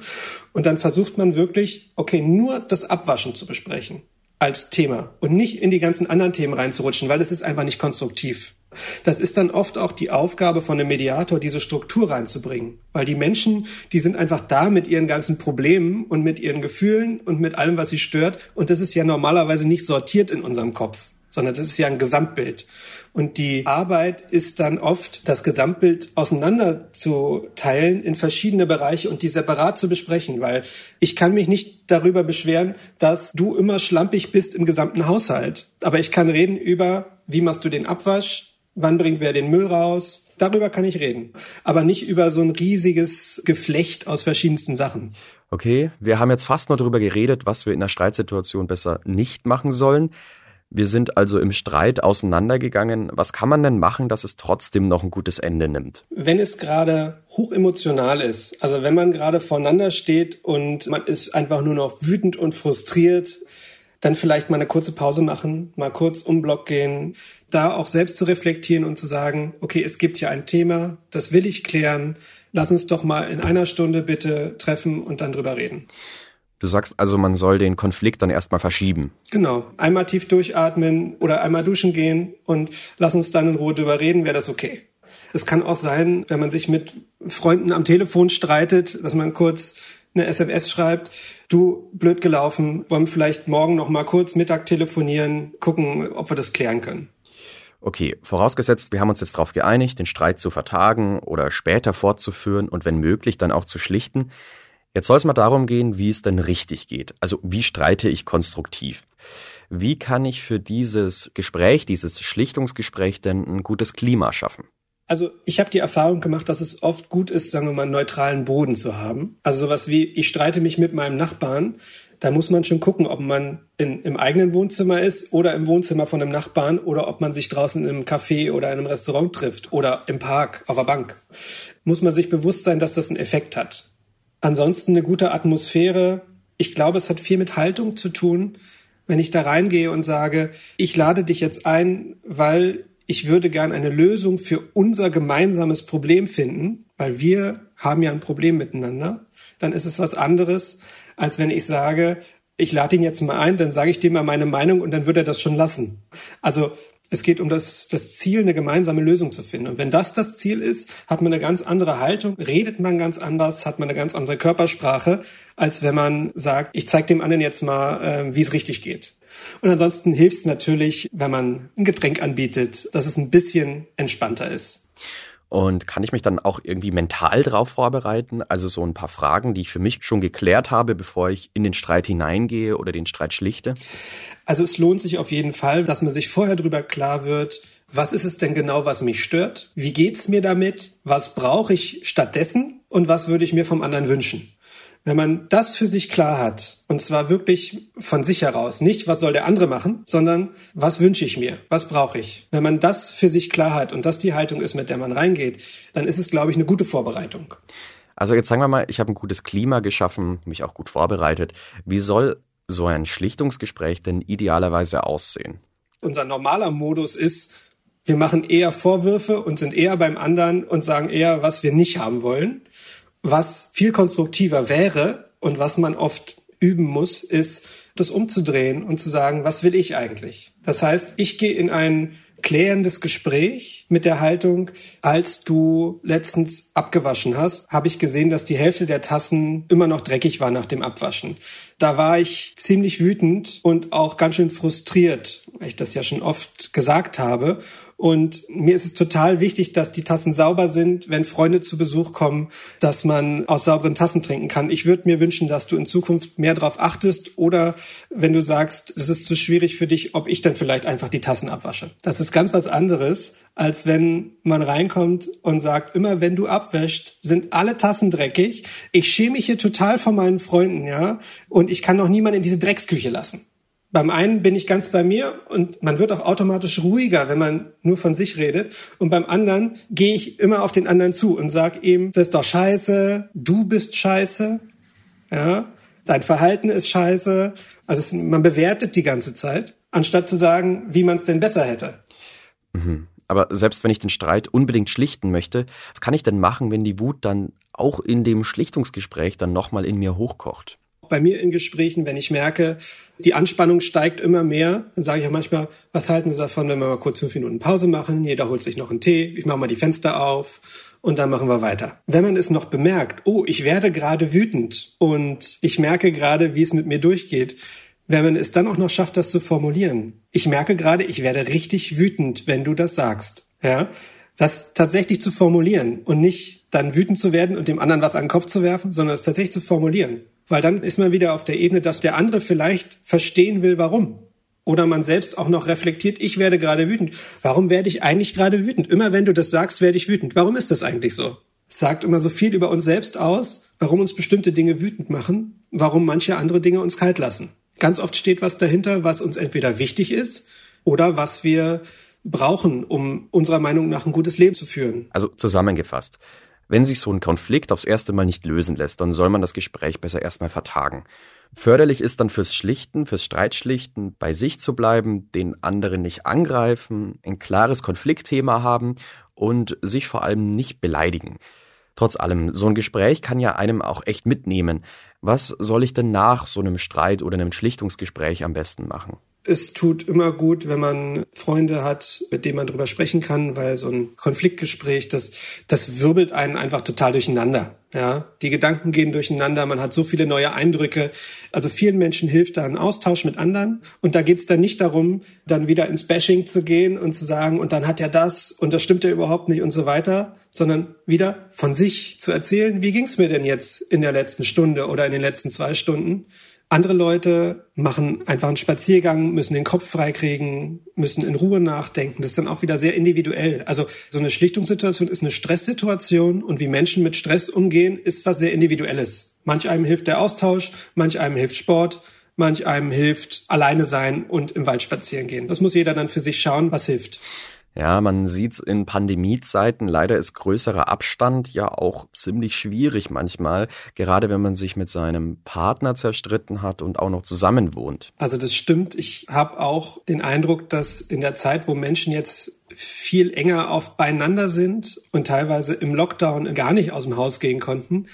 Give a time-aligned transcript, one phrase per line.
[0.51, 4.01] Und dann versucht man wirklich, okay, nur das Abwaschen zu besprechen
[4.39, 7.77] als Thema und nicht in die ganzen anderen Themen reinzurutschen, weil es ist einfach nicht
[7.77, 8.55] konstruktiv.
[9.03, 12.79] Das ist dann oft auch die Aufgabe von einem Mediator, diese Struktur reinzubringen.
[12.93, 17.19] Weil die Menschen, die sind einfach da mit ihren ganzen Problemen und mit ihren Gefühlen
[17.19, 18.49] und mit allem, was sie stört.
[18.55, 21.99] Und das ist ja normalerweise nicht sortiert in unserem Kopf, sondern das ist ja ein
[21.99, 22.65] Gesamtbild.
[23.13, 29.77] Und die Arbeit ist dann oft, das Gesamtbild auseinanderzuteilen in verschiedene Bereiche und die separat
[29.77, 30.63] zu besprechen, weil
[30.99, 35.69] ich kann mich nicht darüber beschweren, dass du immer schlampig bist im gesamten Haushalt.
[35.83, 39.67] Aber ich kann reden über, wie machst du den Abwasch, wann bringt wer den Müll
[39.67, 40.27] raus.
[40.37, 45.13] Darüber kann ich reden, aber nicht über so ein riesiges Geflecht aus verschiedensten Sachen.
[45.51, 49.45] Okay, wir haben jetzt fast nur darüber geredet, was wir in einer Streitsituation besser nicht
[49.45, 50.11] machen sollen.
[50.73, 53.11] Wir sind also im Streit auseinandergegangen.
[53.13, 56.05] Was kann man denn machen, dass es trotzdem noch ein gutes Ende nimmt?
[56.09, 61.61] Wenn es gerade hochemotional ist, also wenn man gerade voneinander steht und man ist einfach
[61.61, 63.39] nur noch wütend und frustriert,
[63.99, 67.15] dann vielleicht mal eine kurze Pause machen, mal kurz um Block gehen,
[67.51, 71.33] da auch selbst zu reflektieren und zu sagen, okay, es gibt hier ein Thema, das
[71.33, 72.15] will ich klären,
[72.53, 75.87] lass uns doch mal in einer Stunde bitte treffen und dann drüber reden.
[76.61, 79.11] Du sagst also, man soll den Konflikt dann erstmal verschieben.
[79.31, 79.65] Genau.
[79.77, 84.25] Einmal tief durchatmen oder einmal duschen gehen und lass uns dann in Ruhe drüber reden,
[84.25, 84.83] wäre das okay.
[85.33, 86.93] Es kann auch sein, wenn man sich mit
[87.27, 89.77] Freunden am Telefon streitet, dass man kurz
[90.13, 91.09] eine SMS schreibt,
[91.49, 96.35] du blöd gelaufen, wollen wir vielleicht morgen noch mal kurz Mittag telefonieren, gucken, ob wir
[96.35, 97.09] das klären können.
[97.79, 102.69] Okay, vorausgesetzt, wir haben uns jetzt darauf geeinigt, den Streit zu vertagen oder später fortzuführen
[102.69, 104.29] und wenn möglich dann auch zu schlichten.
[104.93, 107.13] Jetzt soll es mal darum gehen, wie es denn richtig geht.
[107.19, 109.03] Also wie streite ich konstruktiv?
[109.69, 114.65] Wie kann ich für dieses Gespräch, dieses Schlichtungsgespräch denn ein gutes Klima schaffen?
[115.07, 117.91] Also ich habe die Erfahrung gemacht, dass es oft gut ist, sagen wir mal, einen
[117.91, 119.37] neutralen Boden zu haben.
[119.43, 121.75] Also sowas wie, ich streite mich mit meinem Nachbarn,
[122.21, 126.05] da muss man schon gucken, ob man in, im eigenen Wohnzimmer ist oder im Wohnzimmer
[126.05, 129.33] von einem Nachbarn oder ob man sich draußen in einem Café oder in einem Restaurant
[129.33, 131.15] trifft oder im Park, auf der Bank.
[131.83, 133.91] Muss man sich bewusst sein, dass das einen Effekt hat.
[134.41, 136.21] Ansonsten eine gute Atmosphäre.
[136.57, 138.57] Ich glaube, es hat viel mit Haltung zu tun.
[139.07, 143.71] Wenn ich da reingehe und sage, ich lade dich jetzt ein, weil ich würde gern
[143.71, 149.25] eine Lösung für unser gemeinsames Problem finden, weil wir haben ja ein Problem miteinander,
[149.59, 150.79] dann ist es was anderes,
[151.17, 152.17] als wenn ich sage,
[152.57, 155.05] ich lade ihn jetzt mal ein, dann sage ich dir mal meine Meinung und dann
[155.05, 156.03] wird er das schon lassen.
[156.41, 156.71] Also
[157.11, 159.67] es geht um das, das Ziel, eine gemeinsame Lösung zu finden.
[159.67, 163.17] Und wenn das das Ziel ist, hat man eine ganz andere Haltung, redet man ganz
[163.17, 165.21] anders, hat man eine ganz andere Körpersprache,
[165.57, 169.13] als wenn man sagt, ich zeige dem anderen jetzt mal, äh, wie es richtig geht.
[169.59, 174.49] Und ansonsten hilft es natürlich, wenn man ein Getränk anbietet, dass es ein bisschen entspannter
[174.49, 174.87] ist.
[175.51, 178.41] Und kann ich mich dann auch irgendwie mental drauf vorbereiten?
[178.41, 181.65] Also so ein paar Fragen, die ich für mich schon geklärt habe, bevor ich in
[181.65, 183.73] den Streit hineingehe oder den Streit schlichte?
[184.45, 187.59] Also es lohnt sich auf jeden Fall, dass man sich vorher darüber klar wird,
[187.91, 189.71] was ist es denn genau, was mich stört?
[189.75, 190.93] Wie geht's mir damit?
[191.03, 192.79] Was brauche ich stattdessen?
[192.87, 194.53] Und was würde ich mir vom anderen wünschen?
[195.03, 199.19] Wenn man das für sich klar hat, und zwar wirklich von sich heraus, nicht was
[199.19, 202.47] soll der andere machen, sondern was wünsche ich mir, was brauche ich.
[202.51, 205.11] Wenn man das für sich klar hat und das die Haltung ist, mit der man
[205.11, 207.55] reingeht, dann ist es, glaube ich, eine gute Vorbereitung.
[208.15, 211.53] Also jetzt sagen wir mal, ich habe ein gutes Klima geschaffen, mich auch gut vorbereitet.
[211.85, 215.59] Wie soll so ein Schlichtungsgespräch denn idealerweise aussehen?
[216.01, 217.61] Unser normaler Modus ist,
[218.05, 221.97] wir machen eher Vorwürfe und sind eher beim anderen und sagen eher, was wir nicht
[221.97, 222.61] haben wollen.
[223.23, 229.09] Was viel konstruktiver wäre und was man oft üben muss, ist, das umzudrehen und zu
[229.09, 230.53] sagen, was will ich eigentlich?
[230.63, 237.37] Das heißt, ich gehe in ein klärendes Gespräch mit der Haltung, als du letztens abgewaschen
[237.37, 240.81] hast, habe ich gesehen, dass die Hälfte der Tassen immer noch dreckig war nach dem
[240.81, 241.37] Abwaschen.
[241.81, 246.21] Da war ich ziemlich wütend und auch ganz schön frustriert, weil ich das ja schon
[246.21, 247.59] oft gesagt habe
[248.01, 252.13] und mir ist es total wichtig, dass die Tassen sauber sind, wenn Freunde zu Besuch
[252.13, 254.71] kommen, dass man aus sauberen Tassen trinken kann.
[254.71, 257.75] Ich würde mir wünschen, dass du in Zukunft mehr darauf achtest oder
[258.09, 261.21] wenn du sagst, es ist zu schwierig für dich, ob ich dann vielleicht einfach die
[261.21, 261.91] Tassen abwasche.
[262.01, 267.17] Das ist ganz was anderes, als wenn man reinkommt und sagt, immer wenn du abwäscht,
[267.21, 268.63] sind alle Tassen dreckig.
[268.91, 272.43] Ich schäme mich hier total von meinen Freunden, ja, und ich kann noch niemanden in
[272.43, 273.45] diese Drecksküche lassen.
[273.93, 277.73] Beim einen bin ich ganz bei mir und man wird auch automatisch ruhiger, wenn man
[277.81, 278.73] nur von sich redet.
[278.99, 282.33] Und beim anderen gehe ich immer auf den anderen zu und sag ihm, das ist
[282.33, 284.61] doch scheiße, du bist scheiße,
[285.29, 285.73] ja,
[286.05, 287.53] dein Verhalten ist scheiße.
[287.85, 291.65] Also es, man bewertet die ganze Zeit, anstatt zu sagen, wie man es denn besser
[291.65, 292.05] hätte.
[292.71, 293.07] Mhm.
[293.31, 296.83] Aber selbst wenn ich den Streit unbedingt schlichten möchte, was kann ich denn machen, wenn
[296.83, 300.77] die Wut dann auch in dem Schlichtungsgespräch dann nochmal in mir hochkocht?
[301.07, 302.77] bei mir in Gesprächen, wenn ich merke,
[303.19, 306.79] die Anspannung steigt immer mehr, dann sage ich ja manchmal, was halten Sie davon, wenn
[306.79, 308.23] wir mal kurz fünf Minuten Pause machen?
[308.23, 310.61] Jeder holt sich noch einen Tee, ich mache mal die Fenster auf
[311.01, 311.99] und dann machen wir weiter.
[312.07, 316.61] Wenn man es noch bemerkt, oh, ich werde gerade wütend und ich merke gerade, wie
[316.61, 317.57] es mit mir durchgeht,
[318.07, 320.21] wenn man es dann auch noch schafft, das zu formulieren.
[320.31, 323.43] Ich merke gerade, ich werde richtig wütend, wenn du das sagst.
[323.63, 323.89] Ja,
[324.37, 328.23] das tatsächlich zu formulieren und nicht dann wütend zu werden und dem anderen was an
[328.23, 330.21] den Kopf zu werfen, sondern es tatsächlich zu formulieren.
[330.47, 334.19] Weil dann ist man wieder auf der Ebene, dass der andere vielleicht verstehen will, warum.
[334.63, 337.13] oder man selbst auch noch reflektiert, ich werde gerade wütend.
[337.41, 338.87] Warum werde ich eigentlich gerade wütend?
[338.87, 340.35] Immer wenn du das sagst, werde ich wütend.
[340.35, 341.37] Warum ist das eigentlich so?
[341.69, 345.65] Es sagt immer so viel über uns selbst aus, warum uns bestimmte Dinge wütend machen,
[345.71, 347.49] warum manche andere Dinge uns kalt lassen.
[347.81, 350.47] Ganz oft steht was dahinter, was uns entweder wichtig ist
[350.83, 351.81] oder was wir
[352.23, 355.07] brauchen, um unserer Meinung nach ein gutes Leben zu führen.
[355.09, 356.19] Also zusammengefasst.
[356.67, 359.55] Wenn sich so ein Konflikt aufs erste Mal nicht lösen lässt, dann soll man das
[359.55, 361.05] Gespräch besser erstmal vertagen.
[361.55, 367.17] Förderlich ist dann fürs Schlichten, fürs Streitschlichten, bei sich zu bleiben, den anderen nicht angreifen,
[367.25, 368.93] ein klares Konfliktthema haben
[369.33, 371.39] und sich vor allem nicht beleidigen.
[371.95, 374.83] Trotz allem, so ein Gespräch kann ja einem auch echt mitnehmen.
[375.21, 379.17] Was soll ich denn nach so einem Streit oder einem Schlichtungsgespräch am besten machen?
[379.43, 383.75] Es tut immer gut, wenn man Freunde hat, mit denen man drüber sprechen kann, weil
[383.77, 385.31] so ein Konfliktgespräch, das,
[385.67, 387.75] das wirbelt einen einfach total durcheinander.
[387.93, 391.11] Ja, die Gedanken gehen durcheinander, man hat so viele neue Eindrücke.
[391.51, 393.81] Also vielen Menschen hilft da ein Austausch mit anderen.
[393.99, 397.59] Und da geht's dann nicht darum, dann wieder ins Bashing zu gehen und zu sagen,
[397.59, 400.95] und dann hat er das und das stimmt ja überhaupt nicht und so weiter, sondern
[401.05, 405.05] wieder von sich zu erzählen, wie ging's mir denn jetzt in der letzten Stunde oder
[405.05, 406.27] in den letzten zwei Stunden?
[406.71, 412.21] Andere Leute machen einfach einen Spaziergang, müssen den Kopf freikriegen, müssen in Ruhe nachdenken.
[412.21, 413.63] Das ist dann auch wieder sehr individuell.
[413.63, 418.39] Also so eine Schlichtungssituation ist eine Stresssituation und wie Menschen mit Stress umgehen, ist was
[418.39, 419.35] sehr Individuelles.
[419.43, 421.99] Manch einem hilft der Austausch, manch einem hilft Sport,
[422.37, 425.49] manch einem hilft alleine sein und im Wald spazieren gehen.
[425.49, 427.19] Das muss jeder dann für sich schauen, was hilft.
[427.73, 429.87] Ja, man sieht's in Pandemiezeiten.
[429.87, 435.37] Leider ist größerer Abstand ja auch ziemlich schwierig manchmal, gerade wenn man sich mit seinem
[435.45, 438.11] Partner zerstritten hat und auch noch zusammen wohnt.
[438.17, 438.95] Also das stimmt.
[438.95, 443.95] Ich habe auch den Eindruck, dass in der Zeit, wo Menschen jetzt viel enger auf
[443.95, 448.07] beieinander sind und teilweise im Lockdown gar nicht aus dem Haus gehen konnten,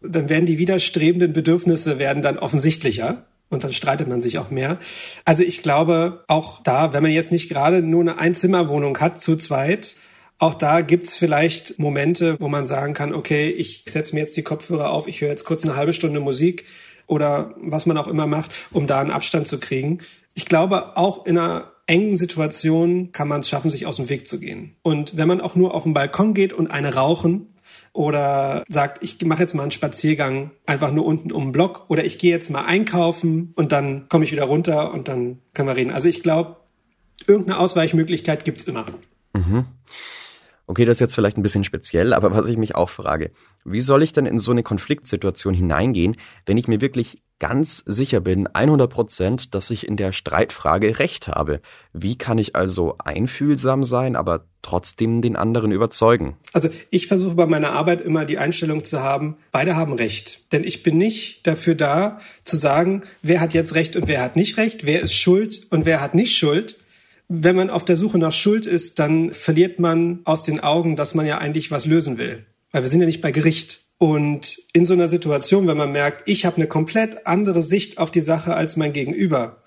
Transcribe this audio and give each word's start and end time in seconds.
dann 0.00 0.28
werden 0.28 0.46
die 0.46 0.58
widerstrebenden 0.58 1.32
Bedürfnisse 1.32 1.98
werden 1.98 2.22
dann 2.22 2.38
offensichtlicher 2.38 3.26
und 3.50 3.64
dann 3.64 3.72
streitet 3.72 4.08
man 4.08 4.20
sich 4.20 4.38
auch 4.38 4.50
mehr. 4.50 4.78
Also 5.24 5.42
ich 5.42 5.62
glaube, 5.62 6.24
auch 6.28 6.62
da, 6.62 6.92
wenn 6.92 7.02
man 7.02 7.12
jetzt 7.12 7.32
nicht 7.32 7.48
gerade 7.48 7.82
nur 7.82 8.02
eine 8.02 8.18
Einzimmerwohnung 8.18 8.98
hat 8.98 9.20
zu 9.20 9.36
zweit, 9.36 9.96
auch 10.38 10.54
da 10.54 10.82
gibt's 10.82 11.16
vielleicht 11.16 11.78
Momente, 11.78 12.36
wo 12.40 12.48
man 12.48 12.64
sagen 12.64 12.94
kann, 12.94 13.12
okay, 13.12 13.48
ich 13.50 13.84
setze 13.88 14.14
mir 14.14 14.20
jetzt 14.20 14.36
die 14.36 14.42
Kopfhörer 14.42 14.90
auf, 14.90 15.08
ich 15.08 15.20
höre 15.20 15.30
jetzt 15.30 15.44
kurz 15.44 15.64
eine 15.64 15.74
halbe 15.74 15.92
Stunde 15.92 16.20
Musik 16.20 16.64
oder 17.06 17.54
was 17.60 17.86
man 17.86 17.96
auch 17.96 18.06
immer 18.06 18.26
macht, 18.26 18.52
um 18.70 18.86
da 18.86 19.00
einen 19.00 19.10
Abstand 19.10 19.48
zu 19.48 19.58
kriegen. 19.58 19.98
Ich 20.34 20.46
glaube, 20.46 20.96
auch 20.96 21.26
in 21.26 21.38
einer 21.38 21.72
engen 21.88 22.16
Situation 22.16 23.10
kann 23.12 23.26
man 23.26 23.40
es 23.40 23.48
schaffen, 23.48 23.70
sich 23.70 23.86
aus 23.86 23.96
dem 23.96 24.08
Weg 24.10 24.28
zu 24.28 24.38
gehen. 24.38 24.76
Und 24.82 25.16
wenn 25.16 25.26
man 25.26 25.40
auch 25.40 25.56
nur 25.56 25.74
auf 25.74 25.82
den 25.82 25.94
Balkon 25.94 26.34
geht 26.34 26.52
und 26.52 26.70
eine 26.70 26.94
rauchen, 26.94 27.54
oder 27.92 28.64
sagt, 28.68 29.02
ich 29.02 29.24
mache 29.24 29.42
jetzt 29.42 29.54
mal 29.54 29.62
einen 29.62 29.70
Spaziergang 29.70 30.50
einfach 30.66 30.92
nur 30.92 31.06
unten 31.06 31.32
um 31.32 31.46
den 31.46 31.52
Block 31.52 31.84
oder 31.88 32.04
ich 32.04 32.18
gehe 32.18 32.30
jetzt 32.30 32.50
mal 32.50 32.62
einkaufen 32.62 33.52
und 33.56 33.72
dann 33.72 34.08
komme 34.08 34.24
ich 34.24 34.32
wieder 34.32 34.44
runter 34.44 34.92
und 34.92 35.08
dann 35.08 35.38
können 35.54 35.68
wir 35.68 35.76
reden. 35.76 35.90
Also 35.90 36.08
ich 36.08 36.22
glaube, 36.22 36.56
irgendeine 37.26 37.58
Ausweichmöglichkeit 37.58 38.44
gibt's 38.44 38.64
immer. 38.64 38.84
Mhm. 39.34 39.66
Okay, 40.66 40.84
das 40.84 40.96
ist 40.96 41.00
jetzt 41.00 41.14
vielleicht 41.14 41.38
ein 41.38 41.42
bisschen 41.42 41.64
speziell, 41.64 42.12
aber 42.12 42.30
was 42.32 42.46
ich 42.46 42.58
mich 42.58 42.74
auch 42.74 42.90
frage, 42.90 43.30
wie 43.64 43.80
soll 43.80 44.02
ich 44.02 44.12
denn 44.12 44.26
in 44.26 44.38
so 44.38 44.50
eine 44.50 44.62
Konfliktsituation 44.62 45.54
hineingehen, 45.54 46.16
wenn 46.44 46.58
ich 46.58 46.68
mir 46.68 46.82
wirklich 46.82 47.22
ganz 47.38 47.82
sicher 47.86 48.20
bin, 48.20 48.46
100 48.46 48.90
Prozent, 48.90 49.54
dass 49.54 49.70
ich 49.70 49.86
in 49.86 49.96
der 49.96 50.12
Streitfrage 50.12 50.98
Recht 50.98 51.28
habe? 51.28 51.60
Wie 51.92 52.16
kann 52.16 52.38
ich 52.38 52.56
also 52.56 52.96
einfühlsam 52.98 53.84
sein, 53.84 54.16
aber 54.16 54.46
trotzdem 54.62 55.22
den 55.22 55.36
anderen 55.36 55.72
überzeugen? 55.72 56.36
Also 56.52 56.68
ich 56.90 57.06
versuche 57.06 57.34
bei 57.34 57.46
meiner 57.46 57.72
Arbeit 57.72 58.00
immer 58.00 58.24
die 58.24 58.38
Einstellung 58.38 58.84
zu 58.84 59.00
haben, 59.00 59.36
beide 59.52 59.76
haben 59.76 59.92
Recht. 59.92 60.42
Denn 60.52 60.64
ich 60.64 60.82
bin 60.82 60.98
nicht 60.98 61.46
dafür 61.46 61.74
da, 61.74 62.20
zu 62.44 62.56
sagen, 62.56 63.02
wer 63.22 63.40
hat 63.40 63.54
jetzt 63.54 63.74
Recht 63.74 63.96
und 63.96 64.08
wer 64.08 64.22
hat 64.22 64.36
nicht 64.36 64.56
Recht, 64.56 64.86
wer 64.86 65.00
ist 65.00 65.14
schuld 65.14 65.66
und 65.70 65.86
wer 65.86 66.00
hat 66.00 66.14
nicht 66.14 66.36
Schuld, 66.36 66.76
wenn 67.28 67.56
man 67.56 67.70
auf 67.70 67.84
der 67.84 67.96
Suche 67.96 68.18
nach 68.18 68.32
Schuld 68.32 68.66
ist, 68.66 68.98
dann 68.98 69.32
verliert 69.32 69.78
man 69.78 70.20
aus 70.24 70.42
den 70.42 70.60
Augen, 70.60 70.96
dass 70.96 71.14
man 71.14 71.26
ja 71.26 71.38
eigentlich 71.38 71.70
was 71.70 71.84
lösen 71.84 72.18
will. 72.18 72.46
Weil 72.72 72.82
wir 72.82 72.88
sind 72.88 73.00
ja 73.00 73.06
nicht 73.06 73.20
bei 73.20 73.32
Gericht. 73.32 73.82
Und 73.98 74.58
in 74.72 74.84
so 74.84 74.94
einer 74.94 75.08
Situation, 75.08 75.66
wenn 75.66 75.76
man 75.76 75.92
merkt, 75.92 76.28
ich 76.28 76.46
habe 76.46 76.56
eine 76.56 76.68
komplett 76.68 77.26
andere 77.26 77.62
Sicht 77.62 77.98
auf 77.98 78.10
die 78.10 78.20
Sache 78.20 78.54
als 78.54 78.76
mein 78.76 78.92
Gegenüber, 78.92 79.62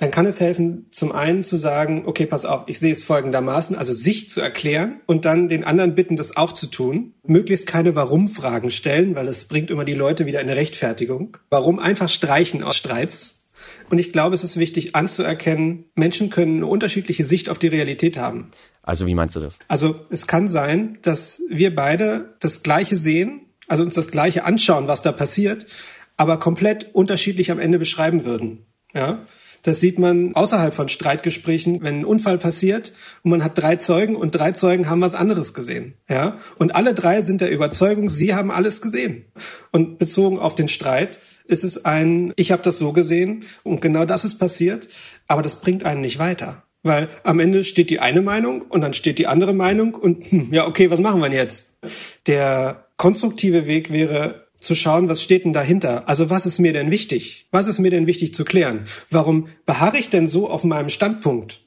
dann 0.00 0.10
kann 0.10 0.24
es 0.24 0.40
helfen, 0.40 0.86
zum 0.92 1.12
einen 1.12 1.44
zu 1.44 1.56
sagen, 1.56 2.04
okay, 2.06 2.24
pass 2.24 2.46
auf, 2.46 2.62
ich 2.68 2.78
sehe 2.78 2.92
es 2.92 3.04
folgendermaßen, 3.04 3.76
also 3.76 3.92
sich 3.92 4.30
zu 4.30 4.40
erklären 4.40 5.00
und 5.04 5.26
dann 5.26 5.50
den 5.50 5.62
anderen 5.62 5.94
bitten, 5.94 6.16
das 6.16 6.38
auch 6.38 6.52
zu 6.52 6.68
tun. 6.68 7.12
Möglichst 7.22 7.66
keine 7.66 7.94
Warum-Fragen 7.94 8.70
stellen, 8.70 9.14
weil 9.14 9.28
es 9.28 9.44
bringt 9.44 9.70
immer 9.70 9.84
die 9.84 9.92
Leute 9.92 10.24
wieder 10.24 10.40
in 10.40 10.48
eine 10.48 10.58
Rechtfertigung. 10.58 11.36
Warum 11.50 11.78
einfach 11.78 12.08
streichen 12.08 12.62
aus 12.62 12.76
Streits? 12.76 13.42
Und 13.90 13.98
ich 13.98 14.10
glaube, 14.10 14.34
es 14.34 14.42
ist 14.42 14.56
wichtig 14.56 14.96
anzuerkennen, 14.96 15.84
Menschen 15.94 16.30
können 16.30 16.56
eine 16.56 16.66
unterschiedliche 16.66 17.24
Sicht 17.24 17.50
auf 17.50 17.58
die 17.58 17.66
Realität 17.66 18.16
haben. 18.16 18.48
Also 18.82 19.06
wie 19.06 19.14
meinst 19.14 19.36
du 19.36 19.40
das? 19.40 19.58
Also 19.68 20.06
es 20.08 20.26
kann 20.26 20.48
sein, 20.48 20.98
dass 21.02 21.42
wir 21.50 21.74
beide 21.76 22.36
das 22.40 22.62
Gleiche 22.62 22.96
sehen, 22.96 23.49
also 23.70 23.84
uns 23.84 23.94
das 23.94 24.10
Gleiche 24.10 24.44
anschauen, 24.44 24.88
was 24.88 25.00
da 25.00 25.12
passiert, 25.12 25.66
aber 26.16 26.38
komplett 26.38 26.92
unterschiedlich 26.92 27.50
am 27.50 27.60
Ende 27.60 27.78
beschreiben 27.78 28.24
würden. 28.24 28.66
Ja? 28.92 29.24
Das 29.62 29.78
sieht 29.78 29.98
man 29.98 30.34
außerhalb 30.34 30.74
von 30.74 30.88
Streitgesprächen, 30.88 31.82
wenn 31.82 32.00
ein 32.00 32.04
Unfall 32.04 32.38
passiert 32.38 32.92
und 33.22 33.30
man 33.30 33.44
hat 33.44 33.56
drei 33.56 33.76
Zeugen 33.76 34.16
und 34.16 34.34
drei 34.34 34.52
Zeugen 34.52 34.88
haben 34.88 35.02
was 35.02 35.14
anderes 35.14 35.54
gesehen. 35.54 35.94
Ja? 36.08 36.38
Und 36.58 36.74
alle 36.74 36.94
drei 36.94 37.22
sind 37.22 37.40
der 37.40 37.50
Überzeugung, 37.50 38.08
sie 38.08 38.34
haben 38.34 38.50
alles 38.50 38.82
gesehen. 38.82 39.24
Und 39.70 39.98
bezogen 39.98 40.38
auf 40.38 40.54
den 40.54 40.68
Streit 40.68 41.20
ist 41.44 41.62
es 41.62 41.84
ein, 41.84 42.32
ich 42.36 42.50
habe 42.50 42.62
das 42.62 42.78
so 42.78 42.92
gesehen 42.92 43.44
und 43.62 43.80
genau 43.80 44.04
das 44.04 44.24
ist 44.24 44.38
passiert, 44.38 44.88
aber 45.28 45.42
das 45.42 45.60
bringt 45.60 45.84
einen 45.84 46.00
nicht 46.00 46.18
weiter. 46.18 46.64
Weil 46.82 47.08
am 47.22 47.40
Ende 47.40 47.62
steht 47.64 47.90
die 47.90 48.00
eine 48.00 48.22
Meinung 48.22 48.62
und 48.62 48.80
dann 48.80 48.94
steht 48.94 49.18
die 49.18 49.26
andere 49.26 49.52
Meinung 49.52 49.94
und 49.94 50.24
hm, 50.24 50.48
ja, 50.52 50.66
okay, 50.66 50.90
was 50.90 50.98
machen 50.98 51.20
wir 51.20 51.30
jetzt? 51.30 51.66
Der 52.26 52.86
konstruktive 53.00 53.66
Weg 53.66 53.90
wäre 53.90 54.44
zu 54.58 54.74
schauen, 54.74 55.08
was 55.08 55.22
steht 55.22 55.46
denn 55.46 55.54
dahinter? 55.54 56.06
Also 56.06 56.28
was 56.28 56.44
ist 56.44 56.58
mir 56.58 56.74
denn 56.74 56.90
wichtig? 56.90 57.48
Was 57.50 57.66
ist 57.66 57.78
mir 57.78 57.90
denn 57.90 58.06
wichtig 58.06 58.34
zu 58.34 58.44
klären? 58.44 58.84
Warum 59.08 59.48
beharre 59.64 59.96
ich 59.96 60.10
denn 60.10 60.28
so 60.28 60.50
auf 60.50 60.64
meinem 60.64 60.90
Standpunkt? 60.90 61.62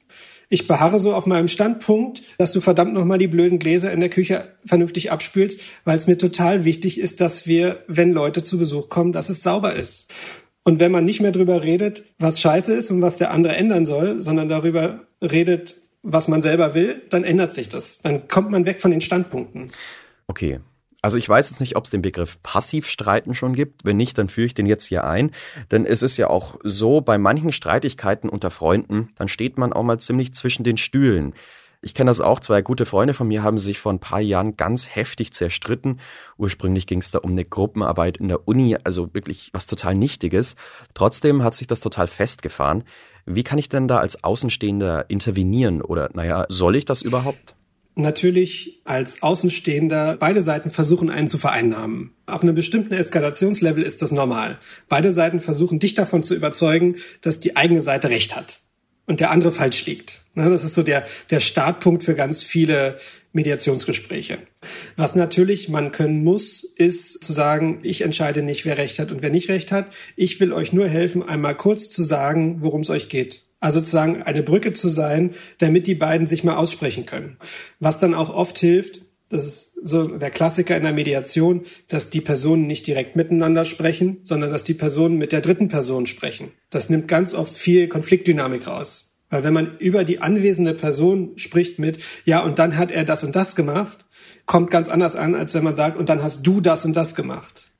Ich 0.48 0.68
beharre 0.68 1.00
so 1.00 1.12
auf 1.12 1.26
meinem 1.26 1.48
Standpunkt, 1.48 2.22
dass 2.38 2.52
du 2.52 2.60
verdammt 2.60 2.94
nochmal 2.94 3.18
die 3.18 3.26
blöden 3.26 3.58
Gläser 3.58 3.90
in 3.92 3.98
der 3.98 4.10
Küche 4.10 4.46
vernünftig 4.64 5.10
abspülst, 5.10 5.58
weil 5.84 5.98
es 5.98 6.06
mir 6.06 6.18
total 6.18 6.64
wichtig 6.64 7.00
ist, 7.00 7.20
dass 7.20 7.48
wir, 7.48 7.82
wenn 7.88 8.12
Leute 8.12 8.44
zu 8.44 8.56
Besuch 8.56 8.88
kommen, 8.88 9.10
dass 9.10 9.28
es 9.28 9.42
sauber 9.42 9.74
ist. 9.74 10.12
Und 10.62 10.78
wenn 10.78 10.92
man 10.92 11.04
nicht 11.04 11.20
mehr 11.20 11.32
drüber 11.32 11.64
redet, 11.64 12.04
was 12.20 12.40
scheiße 12.40 12.72
ist 12.72 12.92
und 12.92 13.02
was 13.02 13.16
der 13.16 13.32
andere 13.32 13.56
ändern 13.56 13.86
soll, 13.86 14.22
sondern 14.22 14.48
darüber 14.48 15.00
redet, 15.20 15.80
was 16.04 16.28
man 16.28 16.42
selber 16.42 16.74
will, 16.74 17.02
dann 17.10 17.24
ändert 17.24 17.52
sich 17.52 17.68
das. 17.68 17.98
Dann 17.98 18.28
kommt 18.28 18.52
man 18.52 18.66
weg 18.66 18.80
von 18.80 18.92
den 18.92 19.00
Standpunkten. 19.00 19.72
Okay, 20.28 20.60
also 21.04 21.18
ich 21.18 21.28
weiß 21.28 21.50
jetzt 21.50 21.60
nicht, 21.60 21.76
ob 21.76 21.84
es 21.84 21.90
den 21.90 22.00
Begriff 22.00 22.42
Passivstreiten 22.42 23.34
schon 23.34 23.52
gibt. 23.52 23.84
Wenn 23.84 23.98
nicht, 23.98 24.16
dann 24.16 24.30
führe 24.30 24.46
ich 24.46 24.54
den 24.54 24.64
jetzt 24.64 24.86
hier 24.86 25.04
ein. 25.04 25.32
Denn 25.70 25.84
es 25.84 26.00
ist 26.00 26.16
ja 26.16 26.30
auch 26.30 26.58
so, 26.64 27.02
bei 27.02 27.18
manchen 27.18 27.52
Streitigkeiten 27.52 28.30
unter 28.30 28.50
Freunden, 28.50 29.10
dann 29.16 29.28
steht 29.28 29.58
man 29.58 29.74
auch 29.74 29.82
mal 29.82 30.00
ziemlich 30.00 30.32
zwischen 30.32 30.64
den 30.64 30.78
Stühlen. 30.78 31.34
Ich 31.82 31.92
kenne 31.92 32.08
das 32.08 32.22
auch. 32.22 32.40
Zwei 32.40 32.62
gute 32.62 32.86
Freunde 32.86 33.12
von 33.12 33.28
mir 33.28 33.42
haben 33.42 33.58
sich 33.58 33.80
vor 33.80 33.92
ein 33.92 33.98
paar 33.98 34.22
Jahren 34.22 34.56
ganz 34.56 34.96
heftig 34.96 35.34
zerstritten. 35.34 36.00
Ursprünglich 36.38 36.86
ging 36.86 37.00
es 37.00 37.10
da 37.10 37.18
um 37.18 37.32
eine 37.32 37.44
Gruppenarbeit 37.44 38.16
in 38.16 38.28
der 38.28 38.48
Uni, 38.48 38.78
also 38.82 39.12
wirklich 39.12 39.50
was 39.52 39.66
total 39.66 39.94
Nichtiges. 39.94 40.56
Trotzdem 40.94 41.42
hat 41.42 41.54
sich 41.54 41.66
das 41.66 41.80
total 41.80 42.06
festgefahren. 42.06 42.82
Wie 43.26 43.44
kann 43.44 43.58
ich 43.58 43.68
denn 43.68 43.88
da 43.88 43.98
als 43.98 44.24
Außenstehender 44.24 45.10
intervenieren? 45.10 45.82
Oder 45.82 46.08
naja, 46.14 46.46
soll 46.48 46.76
ich 46.76 46.86
das 46.86 47.02
überhaupt? 47.02 47.56
Natürlich 47.94 48.80
als 48.84 49.22
Außenstehender 49.22 50.16
beide 50.18 50.42
Seiten 50.42 50.70
versuchen, 50.70 51.10
einen 51.10 51.28
zu 51.28 51.38
vereinnahmen. 51.38 52.12
Ab 52.26 52.42
einem 52.42 52.54
bestimmten 52.54 52.94
Eskalationslevel 52.94 53.84
ist 53.84 54.02
das 54.02 54.12
normal. 54.12 54.58
Beide 54.88 55.12
Seiten 55.12 55.40
versuchen, 55.40 55.78
dich 55.78 55.94
davon 55.94 56.22
zu 56.22 56.34
überzeugen, 56.34 56.96
dass 57.20 57.40
die 57.40 57.56
eigene 57.56 57.82
Seite 57.82 58.10
recht 58.10 58.34
hat 58.34 58.60
und 59.06 59.20
der 59.20 59.30
andere 59.30 59.52
falsch 59.52 59.86
liegt. 59.86 60.24
Ne, 60.34 60.50
das 60.50 60.64
ist 60.64 60.74
so 60.74 60.82
der, 60.82 61.06
der 61.30 61.38
Startpunkt 61.38 62.02
für 62.02 62.14
ganz 62.14 62.42
viele 62.42 62.98
Mediationsgespräche. 63.32 64.38
Was 64.96 65.14
natürlich 65.14 65.68
man 65.68 65.92
können 65.92 66.24
muss, 66.24 66.64
ist 66.64 67.22
zu 67.22 67.32
sagen, 67.32 67.80
ich 67.82 68.00
entscheide 68.00 68.42
nicht, 68.42 68.64
wer 68.64 68.78
recht 68.78 68.98
hat 68.98 69.12
und 69.12 69.22
wer 69.22 69.30
nicht 69.30 69.48
recht 69.48 69.70
hat. 69.70 69.94
Ich 70.16 70.40
will 70.40 70.52
euch 70.52 70.72
nur 70.72 70.88
helfen, 70.88 71.22
einmal 71.22 71.56
kurz 71.56 71.90
zu 71.90 72.02
sagen, 72.02 72.56
worum 72.60 72.80
es 72.80 72.90
euch 72.90 73.08
geht. 73.08 73.44
Also 73.64 73.78
sozusagen 73.78 74.22
eine 74.22 74.42
Brücke 74.42 74.74
zu 74.74 74.90
sein, 74.90 75.30
damit 75.56 75.86
die 75.86 75.94
beiden 75.94 76.26
sich 76.26 76.44
mal 76.44 76.56
aussprechen 76.56 77.06
können. 77.06 77.38
Was 77.80 77.98
dann 77.98 78.12
auch 78.12 78.28
oft 78.28 78.58
hilft, 78.58 79.00
das 79.30 79.46
ist 79.46 79.72
so 79.82 80.06
der 80.06 80.30
Klassiker 80.30 80.76
in 80.76 80.82
der 80.82 80.92
Mediation, 80.92 81.62
dass 81.88 82.10
die 82.10 82.20
Personen 82.20 82.66
nicht 82.66 82.86
direkt 82.86 83.16
miteinander 83.16 83.64
sprechen, 83.64 84.18
sondern 84.22 84.50
dass 84.50 84.64
die 84.64 84.74
Personen 84.74 85.16
mit 85.16 85.32
der 85.32 85.40
dritten 85.40 85.68
Person 85.68 86.04
sprechen. 86.06 86.50
Das 86.68 86.90
nimmt 86.90 87.08
ganz 87.08 87.32
oft 87.32 87.54
viel 87.54 87.88
Konfliktdynamik 87.88 88.66
raus. 88.66 89.16
Weil 89.30 89.44
wenn 89.44 89.54
man 89.54 89.78
über 89.78 90.04
die 90.04 90.20
anwesende 90.20 90.74
Person 90.74 91.32
spricht 91.36 91.78
mit, 91.78 92.04
ja, 92.26 92.40
und 92.40 92.58
dann 92.58 92.76
hat 92.76 92.90
er 92.90 93.04
das 93.04 93.24
und 93.24 93.34
das 93.34 93.56
gemacht, 93.56 94.04
kommt 94.44 94.70
ganz 94.70 94.90
anders 94.90 95.16
an, 95.16 95.34
als 95.34 95.54
wenn 95.54 95.64
man 95.64 95.74
sagt, 95.74 95.96
und 95.96 96.10
dann 96.10 96.22
hast 96.22 96.46
du 96.46 96.60
das 96.60 96.84
und 96.84 96.94
das 96.96 97.14
gemacht. 97.14 97.70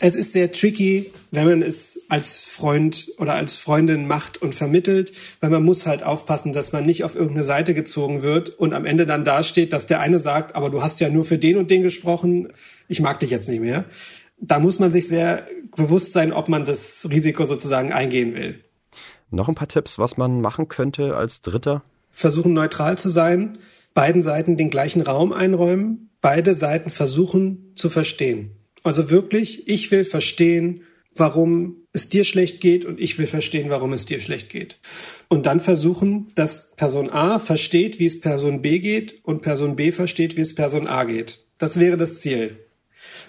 Es 0.00 0.14
ist 0.14 0.32
sehr 0.32 0.52
tricky, 0.52 1.12
wenn 1.30 1.46
man 1.46 1.62
es 1.62 2.02
als 2.08 2.44
Freund 2.44 3.12
oder 3.18 3.34
als 3.34 3.56
Freundin 3.56 4.06
macht 4.06 4.40
und 4.40 4.54
vermittelt, 4.54 5.12
weil 5.40 5.50
man 5.50 5.62
muss 5.62 5.86
halt 5.86 6.02
aufpassen, 6.02 6.52
dass 6.52 6.72
man 6.72 6.84
nicht 6.86 7.04
auf 7.04 7.14
irgendeine 7.14 7.44
Seite 7.44 7.74
gezogen 7.74 8.22
wird 8.22 8.50
und 8.50 8.74
am 8.74 8.84
Ende 8.84 9.06
dann 9.06 9.24
dasteht, 9.24 9.72
dass 9.72 9.86
der 9.86 10.00
eine 10.00 10.18
sagt, 10.18 10.56
aber 10.56 10.70
du 10.70 10.82
hast 10.82 11.00
ja 11.00 11.08
nur 11.08 11.24
für 11.24 11.38
den 11.38 11.56
und 11.56 11.70
den 11.70 11.82
gesprochen, 11.82 12.52
ich 12.88 13.00
mag 13.00 13.20
dich 13.20 13.30
jetzt 13.30 13.48
nicht 13.48 13.60
mehr. 13.60 13.84
Da 14.38 14.58
muss 14.58 14.78
man 14.78 14.90
sich 14.90 15.08
sehr 15.08 15.46
bewusst 15.76 16.12
sein, 16.12 16.32
ob 16.32 16.48
man 16.48 16.64
das 16.64 17.08
Risiko 17.10 17.44
sozusagen 17.44 17.92
eingehen 17.92 18.36
will. 18.36 18.60
Noch 19.30 19.48
ein 19.48 19.54
paar 19.54 19.68
Tipps, 19.68 19.98
was 19.98 20.16
man 20.16 20.40
machen 20.40 20.68
könnte 20.68 21.16
als 21.16 21.42
Dritter? 21.42 21.82
Versuchen 22.10 22.52
neutral 22.52 22.98
zu 22.98 23.08
sein, 23.08 23.58
beiden 23.94 24.22
Seiten 24.22 24.56
den 24.56 24.70
gleichen 24.70 25.02
Raum 25.02 25.32
einräumen, 25.32 26.10
beide 26.20 26.54
Seiten 26.54 26.90
versuchen 26.90 27.72
zu 27.74 27.90
verstehen. 27.90 28.52
Also 28.84 29.10
wirklich, 29.10 29.66
ich 29.66 29.90
will 29.90 30.04
verstehen, 30.04 30.82
warum 31.16 31.86
es 31.92 32.08
dir 32.08 32.24
schlecht 32.24 32.60
geht 32.60 32.84
und 32.84 33.00
ich 33.00 33.18
will 33.18 33.26
verstehen, 33.26 33.70
warum 33.70 33.92
es 33.92 34.04
dir 34.04 34.20
schlecht 34.20 34.50
geht. 34.50 34.78
Und 35.28 35.46
dann 35.46 35.60
versuchen, 35.60 36.28
dass 36.34 36.72
Person 36.76 37.10
A 37.10 37.38
versteht, 37.38 37.98
wie 37.98 38.06
es 38.06 38.20
Person 38.20 38.62
B 38.62 38.78
geht 38.78 39.24
und 39.24 39.42
Person 39.42 39.74
B 39.74 39.90
versteht, 39.90 40.36
wie 40.36 40.42
es 40.42 40.54
Person 40.54 40.86
A 40.86 41.04
geht. 41.04 41.44
Das 41.58 41.80
wäre 41.80 41.96
das 41.96 42.20
Ziel. 42.20 42.58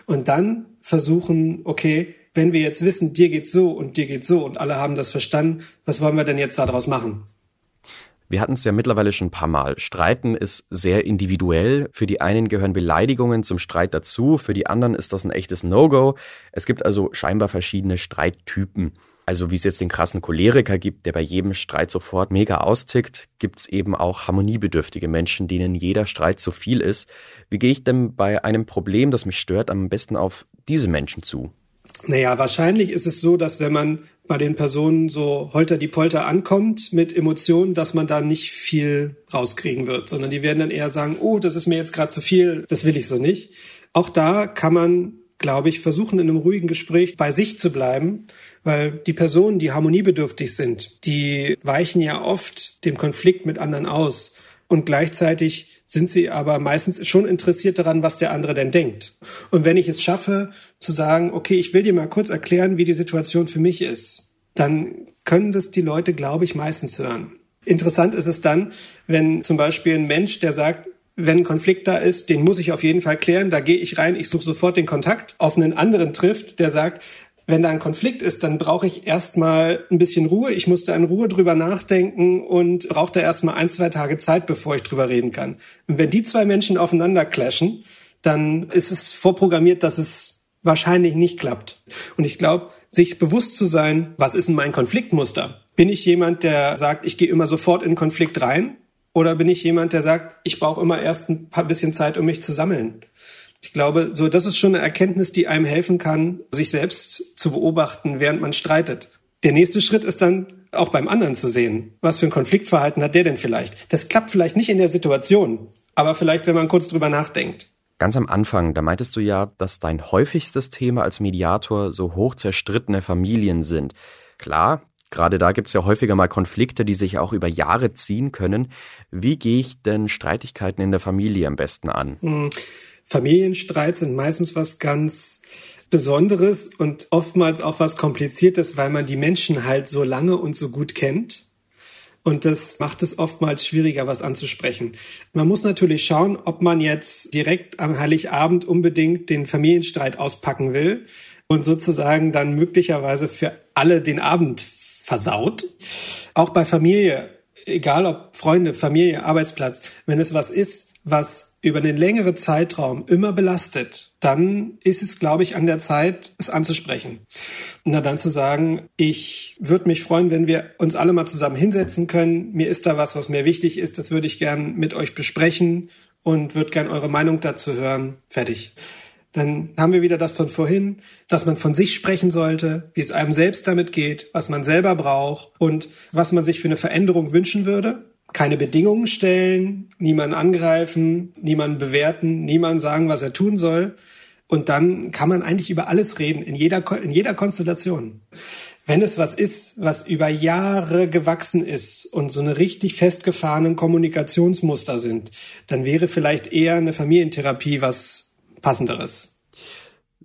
Und 0.06 0.28
dann 0.28 0.66
versuchen, 0.82 1.62
okay, 1.64 2.16
wenn 2.34 2.52
wir 2.52 2.62
jetzt 2.62 2.84
wissen, 2.84 3.14
dir 3.14 3.30
geht's 3.30 3.52
so 3.52 3.72
und 3.72 3.98
dir 3.98 4.08
geht's 4.08 4.28
so 4.28 4.44
und 4.44 4.60
alle 4.60 4.76
haben 4.76 4.96
das 4.96 5.10
verstanden, 5.10 5.64
was 5.86 6.02
wollen 6.02 6.18
wir 6.18 6.26
denn 6.26 6.38
jetzt 6.38 6.60
daraus 6.60 6.86
machen? 6.86 7.24
Wir 8.28 8.42
hatten 8.42 8.54
es 8.54 8.64
ja 8.64 8.72
mittlerweile 8.72 9.12
schon 9.12 9.28
ein 9.28 9.32
paar 9.32 9.48
Mal. 9.48 9.78
Streiten 9.78 10.36
ist 10.36 10.66
sehr 10.70 11.06
individuell. 11.06 11.90
Für 11.94 12.08
die 12.08 12.22
einen 12.22 12.48
gehören 12.48 12.74
Beleidigungen 12.74 13.44
zum 13.44 13.60
Streit 13.60 13.94
dazu, 13.94 14.38
für 14.38 14.54
die 14.54 14.68
anderen 14.68 14.96
ist 14.96 15.14
das 15.14 15.24
ein 15.24 15.32
echtes 15.32 15.64
No-Go. 15.64 16.16
Es 16.52 16.66
gibt 16.66 16.86
also 16.86 17.10
scheinbar 17.12 17.50
verschiedene 17.50 17.98
Streittypen. 17.98 18.94
Also 19.28 19.50
wie 19.50 19.56
es 19.56 19.64
jetzt 19.64 19.82
den 19.82 19.90
krassen 19.90 20.22
Choleriker 20.22 20.78
gibt, 20.78 21.06
der 21.06 21.12
bei 21.12 21.22
jedem 21.22 21.54
Streit 21.56 21.90
sofort 21.90 22.32
mega 22.32 22.58
austickt, 22.58 23.28
gibt's 23.40 23.66
eben 23.68 23.96
auch 23.96 24.28
harmoniebedürftige 24.28 25.08
Menschen, 25.08 25.48
denen 25.48 25.74
jeder 25.74 26.06
Streit 26.06 26.40
zu 26.40 26.52
viel 26.52 26.80
ist. 26.80 27.10
Wie 27.50 27.58
gehe 27.58 27.72
ich 27.72 27.84
denn 27.84 28.16
bei 28.16 28.44
einem 28.44 28.68
Problem, 28.68 29.10
das 29.10 29.26
mich 29.26 29.40
stört, 29.40 29.72
am 29.72 29.90
besten 29.90 30.16
auf 30.16 30.46
diese 30.68 30.88
Menschen 30.88 31.24
zu? 31.24 31.52
Naja, 32.08 32.38
wahrscheinlich 32.38 32.92
ist 32.92 33.08
es 33.08 33.22
so, 33.22 33.38
dass 33.38 33.60
wenn 33.60 33.74
man 33.74 34.00
bei 34.28 34.38
den 34.38 34.56
Personen 34.56 35.10
so 35.10 35.52
holter 35.54 35.78
die 35.78 35.88
Polter 35.88 36.26
ankommt 36.28 36.94
mit 36.94 37.16
Emotionen, 37.16 37.74
dass 37.74 37.94
man 37.94 38.08
da 38.08 38.22
nicht 38.22 38.52
viel 38.52 39.18
rauskriegen 39.34 39.88
wird, 39.88 40.10
sondern 40.10 40.32
die 40.32 40.42
werden 40.42 40.60
dann 40.60 40.72
eher 40.72 40.90
sagen, 40.90 41.18
oh, 41.20 41.40
das 41.40 41.56
ist 41.56 41.68
mir 41.68 41.78
jetzt 41.78 41.94
gerade 41.94 42.12
zu 42.12 42.22
viel, 42.22 42.66
das 42.68 42.86
will 42.86 42.98
ich 42.98 43.08
so 43.08 43.18
nicht. 43.18 43.52
Auch 43.94 44.10
da 44.10 44.48
kann 44.48 44.74
man, 44.74 45.14
glaube 45.38 45.70
ich, 45.70 45.80
versuchen, 45.80 46.20
in 46.20 46.30
einem 46.30 46.38
ruhigen 46.38 46.68
Gespräch 46.68 47.18
bei 47.18 47.32
sich 47.32 47.60
zu 47.60 47.72
bleiben, 47.72 48.26
weil 48.64 48.92
die 48.92 49.14
Personen, 49.14 49.60
die 49.60 49.72
harmoniebedürftig 49.72 50.56
sind, 50.56 51.06
die 51.06 51.58
weichen 51.64 52.02
ja 52.02 52.22
oft 52.22 52.84
dem 52.86 52.98
Konflikt 52.98 53.46
mit 53.46 53.60
anderen 53.60 53.86
aus 53.86 54.36
und 54.68 54.86
gleichzeitig 54.86 55.75
sind 55.86 56.10
sie 56.10 56.30
aber 56.30 56.60
meistens 56.60 57.06
schon 57.08 57.26
interessiert 57.26 57.78
daran, 57.78 58.02
was 58.02 58.18
der 58.18 58.32
andere 58.32 58.54
denn 58.54 58.72
denkt. 58.72 59.14
Und 59.52 59.66
wenn 59.66 59.78
ich 59.78 59.88
es 59.88 60.02
schaffe, 60.02 60.52
zu 60.80 60.92
sagen, 60.92 61.32
okay, 61.32 61.56
ich 61.56 61.74
will 61.74 61.84
dir 61.84 61.94
mal 61.94 62.10
kurz 62.10 62.30
erklären, 62.30 62.78
wie 62.78 62.86
die 62.86 62.94
Situation 62.94 63.48
für 63.48 63.60
mich 63.60 63.82
ist, 63.82 64.34
dann 64.56 65.08
können 65.24 65.52
das 65.52 65.72
die 65.72 65.82
Leute, 65.82 66.14
glaube 66.14 66.46
ich, 66.46 66.56
meistens 66.56 67.00
hören. 67.00 67.34
Interessant 67.66 68.14
ist 68.14 68.28
es 68.28 68.42
dann, 68.42 68.72
wenn 69.08 69.44
zum 69.44 69.58
Beispiel 69.58 69.96
ein 69.96 70.08
Mensch, 70.08 70.40
der 70.40 70.54
sagt, 70.54 70.88
wenn 71.16 71.40
ein 71.40 71.44
Konflikt 71.44 71.88
da 71.88 71.98
ist, 71.98 72.30
den 72.30 72.44
muss 72.44 72.60
ich 72.60 72.72
auf 72.72 72.84
jeden 72.84 73.02
Fall 73.02 73.18
klären, 73.18 73.50
da 73.50 73.62
gehe 73.62 73.78
ich 73.78 73.98
rein, 73.98 74.16
ich 74.16 74.30
suche 74.30 74.44
sofort 74.44 74.78
den 74.78 74.86
Kontakt, 74.86 75.36
auf 75.38 75.56
einen 75.56 75.74
anderen 75.74 76.14
trifft, 76.14 76.60
der 76.60 76.72
sagt, 76.72 77.02
wenn 77.48 77.62
da 77.62 77.70
ein 77.70 77.80
Konflikt 77.80 78.22
ist, 78.22 78.44
dann 78.44 78.58
brauche 78.58 78.88
ich 78.88 79.06
erstmal 79.06 79.86
ein 79.92 80.00
bisschen 80.00 80.26
Ruhe. 80.26 80.52
Ich 80.52 80.68
muss 80.68 80.84
da 80.84 80.96
in 80.96 81.04
Ruhe 81.04 81.28
drüber 81.28 81.54
nachdenken 81.54 82.46
und 82.46 82.90
brauche 82.90 83.12
da 83.12 83.20
erstmal 83.20 83.56
ein, 83.56 83.70
zwei 83.70 83.90
Tage 83.90 84.18
Zeit, 84.18 84.48
bevor 84.48 84.76
ich 84.76 84.84
drüber 84.84 85.10
reden 85.10 85.32
kann. 85.32 85.58
Und 85.88 85.98
wenn 85.98 86.10
die 86.10 86.24
zwei 86.24 86.46
Menschen 86.46 86.78
aufeinander 86.78 87.24
clashen, 87.26 87.84
dann 88.24 88.70
ist 88.70 88.92
es 88.92 89.14
vorprogrammiert, 89.14 89.84
dass 89.84 90.00
es 90.00 90.40
wahrscheinlich 90.64 91.14
nicht 91.14 91.40
klappt. 91.40 91.84
Und 92.18 92.24
ich 92.24 92.40
glaube, 92.40 92.72
sich 92.90 93.20
bewusst 93.20 93.56
zu 93.56 93.66
sein, 93.66 94.16
was 94.18 94.34
ist 94.34 94.48
denn 94.48 94.56
mein 94.56 94.72
Konfliktmuster? 94.72 95.62
Bin 95.76 95.90
ich 95.90 96.04
jemand, 96.06 96.44
der 96.44 96.78
sagt, 96.78 97.06
ich 97.06 97.18
gehe 97.18 97.30
immer 97.30 97.46
sofort 97.46 97.84
in 97.84 97.96
Konflikt 97.96 98.42
rein? 98.42 98.78
Oder 99.14 99.36
bin 99.36 99.48
ich 99.48 99.64
jemand, 99.64 99.94
der 99.94 100.02
sagt, 100.02 100.36
ich 100.44 100.60
brauche 100.60 100.82
immer 100.82 101.02
erst 101.02 101.30
ein 101.30 101.50
paar 101.50 101.66
bisschen 101.66 101.94
Zeit, 101.94 102.18
um 102.18 102.26
mich 102.26 102.42
zu 102.42 102.52
sammeln? 102.52 103.02
Ich 103.62 103.74
glaube, 103.74 104.12
so 104.14 104.28
das 104.28 104.46
ist 104.46 104.58
schon 104.58 104.76
eine 104.76 104.84
Erkenntnis, 104.84 105.32
die 105.32 105.48
einem 105.48 105.66
helfen 105.66 105.98
kann, 105.98 106.42
sich 106.52 106.70
selbst 106.70 107.38
zu 107.38 107.52
beobachten, 107.52 108.20
während 108.20 108.42
man 108.42 108.54
streitet. 108.54 109.10
Der 109.44 109.52
nächste 109.52 109.82
Schritt 109.82 110.04
ist 110.04 110.22
dann 110.22 110.48
auch 110.72 110.90
beim 110.90 111.08
anderen 111.08 111.36
zu 111.36 111.48
sehen, 111.48 111.98
was 112.02 112.20
für 112.20 112.26
ein 112.26 112.32
Konfliktverhalten 112.32 113.04
hat 113.04 113.16
der 113.16 113.24
denn 113.24 113.38
vielleicht. 113.38 113.92
Das 113.94 114.10
klappt 114.10 114.30
vielleicht 114.30 114.56
nicht 114.56 114.70
in 114.70 114.78
der 114.78 114.90
Situation, 114.90 115.68
aber 115.96 116.16
vielleicht, 116.16 116.48
wenn 116.48 116.56
man 116.56 116.68
kurz 116.68 116.88
drüber 116.88 117.10
nachdenkt. 117.10 117.68
Ganz 117.98 118.18
am 118.18 118.28
Anfang, 118.28 118.74
da 118.74 118.82
meintest 118.82 119.16
du 119.16 119.22
ja, 119.22 119.54
dass 119.58 119.80
dein 119.80 120.12
häufigstes 120.12 120.70
Thema 120.70 121.04
als 121.04 121.22
Mediator 121.22 121.94
so 121.94 122.14
hoch 122.16 122.36
zerstrittene 122.36 123.02
Familien 123.02 123.64
sind. 123.64 123.94
Klar, 124.38 124.82
gerade 125.12 125.38
da 125.38 125.54
gibt's 125.54 125.72
ja 125.72 125.86
häufiger 125.86 126.16
mal 126.16 126.28
Konflikte, 126.28 126.84
die 126.84 126.96
sich 126.96 127.20
auch 127.20 127.32
über 127.32 127.48
Jahre 127.48 127.94
ziehen 127.94 128.34
können. 128.34 128.74
Wie 129.12 129.38
gehe 129.38 129.60
ich 129.60 129.82
denn 129.82 130.10
Streitigkeiten 130.10 130.82
in 130.82 130.92
der 130.92 131.00
Familie 131.00 131.48
am 131.48 131.56
besten 131.56 131.90
an? 131.90 132.18
Hm. 132.20 132.50
Familienstreit 133.06 133.96
sind 133.96 134.16
meistens 134.16 134.56
was 134.56 134.80
ganz 134.80 135.42
Besonderes 135.92 136.72
und 136.76 137.08
oftmals 137.12 137.62
auch 137.62 137.80
was 137.80 137.96
Kompliziertes, 137.96 138.76
weil 138.76 138.90
man 138.90 139.06
die 139.06 139.16
Menschen 139.16 139.66
halt 139.66 139.88
so 139.88 140.04
lange 140.04 140.36
und 140.36 140.56
so 140.56 140.70
gut 140.70 140.96
kennt. 140.96 141.46
Und 142.24 142.44
das 142.44 142.80
macht 142.80 143.04
es 143.04 143.20
oftmals 143.20 143.68
schwieriger, 143.68 144.08
was 144.08 144.24
anzusprechen. 144.24 144.94
Man 145.34 145.48
muss 145.48 145.64
natürlich 145.64 146.04
schauen, 146.04 146.38
ob 146.38 146.64
man 146.64 146.82
jetzt 146.82 147.36
direkt 147.36 147.80
am 147.80 148.00
Heiligabend 148.00 148.66
unbedingt 148.66 149.30
den 149.30 149.46
Familienstreit 149.46 150.18
auspacken 150.18 150.74
will 150.74 151.06
und 151.46 151.64
sozusagen 151.64 152.32
dann 152.32 152.56
möglicherweise 152.56 153.30
für 153.30 153.54
alle 153.76 154.02
den 154.02 154.20
Abend 154.20 154.62
versaut. 154.62 155.66
Auch 156.34 156.50
bei 156.50 156.66
Familie, 156.66 157.30
egal 157.68 158.08
ob 158.08 158.36
Freunde, 158.36 158.74
Familie, 158.74 159.24
Arbeitsplatz, 159.24 159.92
wenn 160.08 160.20
es 160.20 160.34
was 160.34 160.50
ist, 160.50 160.94
was 161.04 161.55
über 161.66 161.80
einen 161.80 161.98
längeren 161.98 162.36
Zeitraum 162.36 163.06
immer 163.08 163.34
belastet, 163.34 164.12
dann 164.20 164.78
ist 164.84 165.02
es, 165.02 165.20
glaube 165.20 165.42
ich, 165.42 165.56
an 165.56 165.66
der 165.66 165.80
Zeit, 165.80 166.34
es 166.38 166.52
anzusprechen. 166.52 167.22
Und 167.84 167.94
dann 167.94 168.20
zu 168.20 168.30
sagen, 168.30 168.84
ich 168.98 169.58
würde 169.60 169.88
mich 169.88 170.04
freuen, 170.04 170.30
wenn 170.30 170.46
wir 170.46 170.72
uns 170.78 170.96
alle 170.96 171.12
mal 171.12 171.26
zusammen 171.26 171.56
hinsetzen 171.56 172.06
können. 172.06 172.52
Mir 172.54 172.68
ist 172.68 172.86
da 172.86 172.98
was, 172.98 173.16
was 173.16 173.30
mir 173.30 173.46
wichtig 173.46 173.80
ist. 173.80 173.98
Das 173.98 174.12
würde 174.12 174.28
ich 174.28 174.38
gern 174.38 174.76
mit 174.76 174.94
euch 174.94 175.16
besprechen 175.16 175.90
und 176.22 176.54
würde 176.54 176.70
gern 176.70 176.88
eure 176.88 177.10
Meinung 177.10 177.40
dazu 177.40 177.74
hören. 177.74 178.18
Fertig. 178.30 178.74
Dann 179.32 179.72
haben 179.76 179.92
wir 179.92 180.04
wieder 180.04 180.20
das 180.20 180.34
von 180.34 180.48
vorhin, 180.48 180.98
dass 181.28 181.48
man 181.48 181.58
von 181.58 181.74
sich 181.74 181.96
sprechen 181.96 182.30
sollte, 182.30 182.92
wie 182.94 183.02
es 183.02 183.12
einem 183.12 183.34
selbst 183.34 183.68
damit 183.68 183.92
geht, 183.92 184.28
was 184.34 184.50
man 184.50 184.64
selber 184.64 184.96
braucht 184.96 185.50
und 185.58 185.90
was 186.12 186.32
man 186.32 186.44
sich 186.44 186.60
für 186.60 186.68
eine 186.68 186.78
Veränderung 186.78 187.34
wünschen 187.34 187.66
würde 187.66 188.06
keine 188.36 188.58
Bedingungen 188.58 189.08
stellen, 189.08 189.90
niemanden 189.98 190.36
angreifen, 190.36 191.34
niemanden 191.42 191.78
bewerten, 191.78 192.44
niemanden 192.44 192.82
sagen, 192.82 193.08
was 193.08 193.22
er 193.22 193.32
tun 193.32 193.56
soll. 193.56 193.96
Und 194.48 194.68
dann 194.68 195.12
kann 195.12 195.30
man 195.30 195.42
eigentlich 195.42 195.70
über 195.70 195.88
alles 195.88 196.20
reden, 196.20 196.44
in 196.44 196.54
jeder, 196.54 196.84
in 197.02 197.12
jeder 197.12 197.34
Konstellation. 197.34 198.20
Wenn 198.86 199.02
es 199.02 199.18
was 199.18 199.34
ist, 199.34 199.82
was 199.82 200.06
über 200.06 200.28
Jahre 200.28 201.08
gewachsen 201.08 201.66
ist 201.66 202.08
und 202.08 202.30
so 202.30 202.42
eine 202.42 202.58
richtig 202.58 202.96
festgefahrenen 202.96 203.78
Kommunikationsmuster 203.78 205.00
sind, 205.00 205.32
dann 205.68 205.86
wäre 205.86 206.10
vielleicht 206.10 206.52
eher 206.52 206.76
eine 206.76 206.92
Familientherapie 206.92 207.80
was 207.80 208.34
passenderes. 208.62 209.40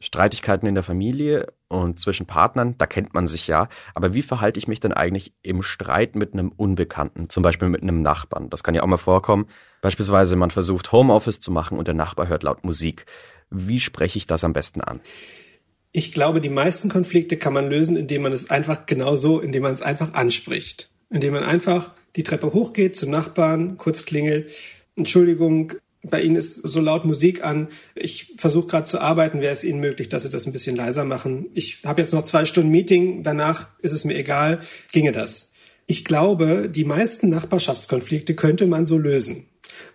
Streitigkeiten 0.01 0.67
in 0.67 0.75
der 0.75 0.85
Familie 0.85 1.47
und 1.71 2.01
zwischen 2.01 2.27
Partnern, 2.27 2.75
da 2.79 2.87
kennt 2.87 3.15
man 3.15 3.27
sich 3.29 3.47
ja. 3.47 3.69
Aber 3.95 4.13
wie 4.13 4.23
verhalte 4.23 4.59
ich 4.59 4.67
mich 4.67 4.81
denn 4.81 4.93
eigentlich 4.93 5.33
im 5.43 5.63
Streit 5.63 6.17
mit 6.17 6.33
einem 6.33 6.51
Unbekannten, 6.51 7.31
zum 7.31 7.43
Beispiel 7.43 7.69
mit 7.69 7.83
einem 7.83 8.03
Nachbarn? 8.03 8.51
Das 8.51 8.65
kann 8.65 8.75
ja 8.75 8.83
auch 8.83 8.89
mal 8.89 8.97
vorkommen. 8.97 9.47
Beispielsweise 9.81 10.35
man 10.35 10.51
versucht 10.51 10.91
Homeoffice 10.91 11.39
zu 11.39 11.53
machen 11.53 11.79
und 11.79 11.87
der 11.87 11.95
Nachbar 11.95 12.27
hört 12.27 12.43
laut 12.43 12.65
Musik. 12.65 13.07
Wie 13.51 13.79
spreche 13.79 14.19
ich 14.19 14.27
das 14.27 14.43
am 14.43 14.53
besten 14.53 14.81
an? 14.81 15.01
Ich 15.93 16.13
glaube, 16.13 16.41
die 16.41 16.49
meisten 16.49 16.89
Konflikte 16.89 17.37
kann 17.37 17.53
man 17.53 17.71
lösen, 17.71 17.97
indem 17.97 18.23
man 18.23 18.33
es 18.33 18.51
einfach 18.51 18.87
genau 18.87 19.15
so, 19.15 19.41
indem 19.41 19.63
man 19.63 19.73
es 19.73 19.83
einfach 19.83 20.15
anspricht. 20.15 20.91
Indem 21.09 21.35
man 21.35 21.45
einfach 21.45 21.93
die 22.17 22.25
Treppe 22.25 22.53
hochgeht 22.53 22.97
zum 22.97 23.11
Nachbarn, 23.11 23.77
kurz 23.77 24.05
klingelt. 24.05 24.53
Entschuldigung, 24.97 25.75
bei 26.03 26.23
Ihnen 26.23 26.37
ist 26.37 26.57
so 26.57 26.81
laut 26.81 27.05
Musik 27.05 27.45
an. 27.45 27.69
Ich 27.95 28.35
versuche 28.37 28.69
gerade 28.69 28.85
zu 28.85 29.01
arbeiten. 29.01 29.41
Wäre 29.41 29.53
es 29.53 29.65
Ihnen 29.65 29.81
möglich, 29.81 30.09
dass 30.09 30.23
Sie 30.23 30.31
das 30.31 30.47
ein 30.47 30.53
bisschen 30.53 30.77
leiser 30.77 31.05
machen? 31.05 31.47
Ich 31.55 31.83
habe 31.85 32.01
jetzt 32.01 32.15
noch 32.15 32.25
zwei 32.25 32.47
Stunden 32.47 32.71
Meeting. 32.71 33.23
Danach 33.23 33.69
ist 33.81 33.93
es 33.93 34.05
mir 34.05 34.17
egal. 34.17 34.61
Ginge 34.93 35.13
das? 35.13 35.53
Ich 35.87 36.05
glaube, 36.05 36.71
die 36.71 36.85
meisten 36.85 37.29
Nachbarschaftskonflikte 37.29 38.35
könnte 38.35 38.67
man 38.67 38.87
so 38.87 38.97
lösen. 38.97 39.47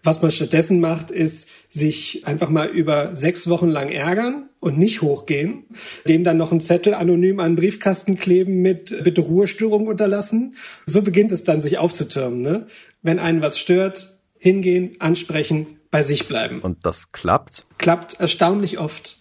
Was 0.03 0.21
man 0.21 0.31
stattdessen 0.31 0.79
macht, 0.79 1.09
ist 1.09 1.47
sich 1.69 2.25
einfach 2.25 2.49
mal 2.49 2.67
über 2.67 3.15
sechs 3.15 3.49
Wochen 3.49 3.69
lang 3.69 3.89
ärgern 3.89 4.49
und 4.59 4.77
nicht 4.77 5.01
hochgehen, 5.01 5.65
dem 6.07 6.23
dann 6.23 6.37
noch 6.37 6.51
einen 6.51 6.59
Zettel 6.59 6.93
anonym 6.93 7.39
an 7.39 7.51
den 7.51 7.55
Briefkasten 7.57 8.15
kleben 8.15 8.61
mit 8.61 9.03
Bitte 9.03 9.21
Ruhestörung 9.21 9.87
unterlassen. 9.87 10.55
So 10.85 11.01
beginnt 11.01 11.31
es 11.31 11.43
dann, 11.43 11.61
sich 11.61 11.77
aufzutürmen. 11.77 12.41
Ne? 12.41 12.67
Wenn 13.01 13.19
einen 13.19 13.41
was 13.41 13.57
stört, 13.59 14.19
hingehen, 14.37 14.95
ansprechen, 14.99 15.74
bei 15.91 16.03
sich 16.03 16.27
bleiben. 16.27 16.61
Und 16.61 16.85
das 16.85 17.11
klappt? 17.11 17.65
Klappt 17.77 18.19
erstaunlich 18.19 18.79
oft. 18.79 19.19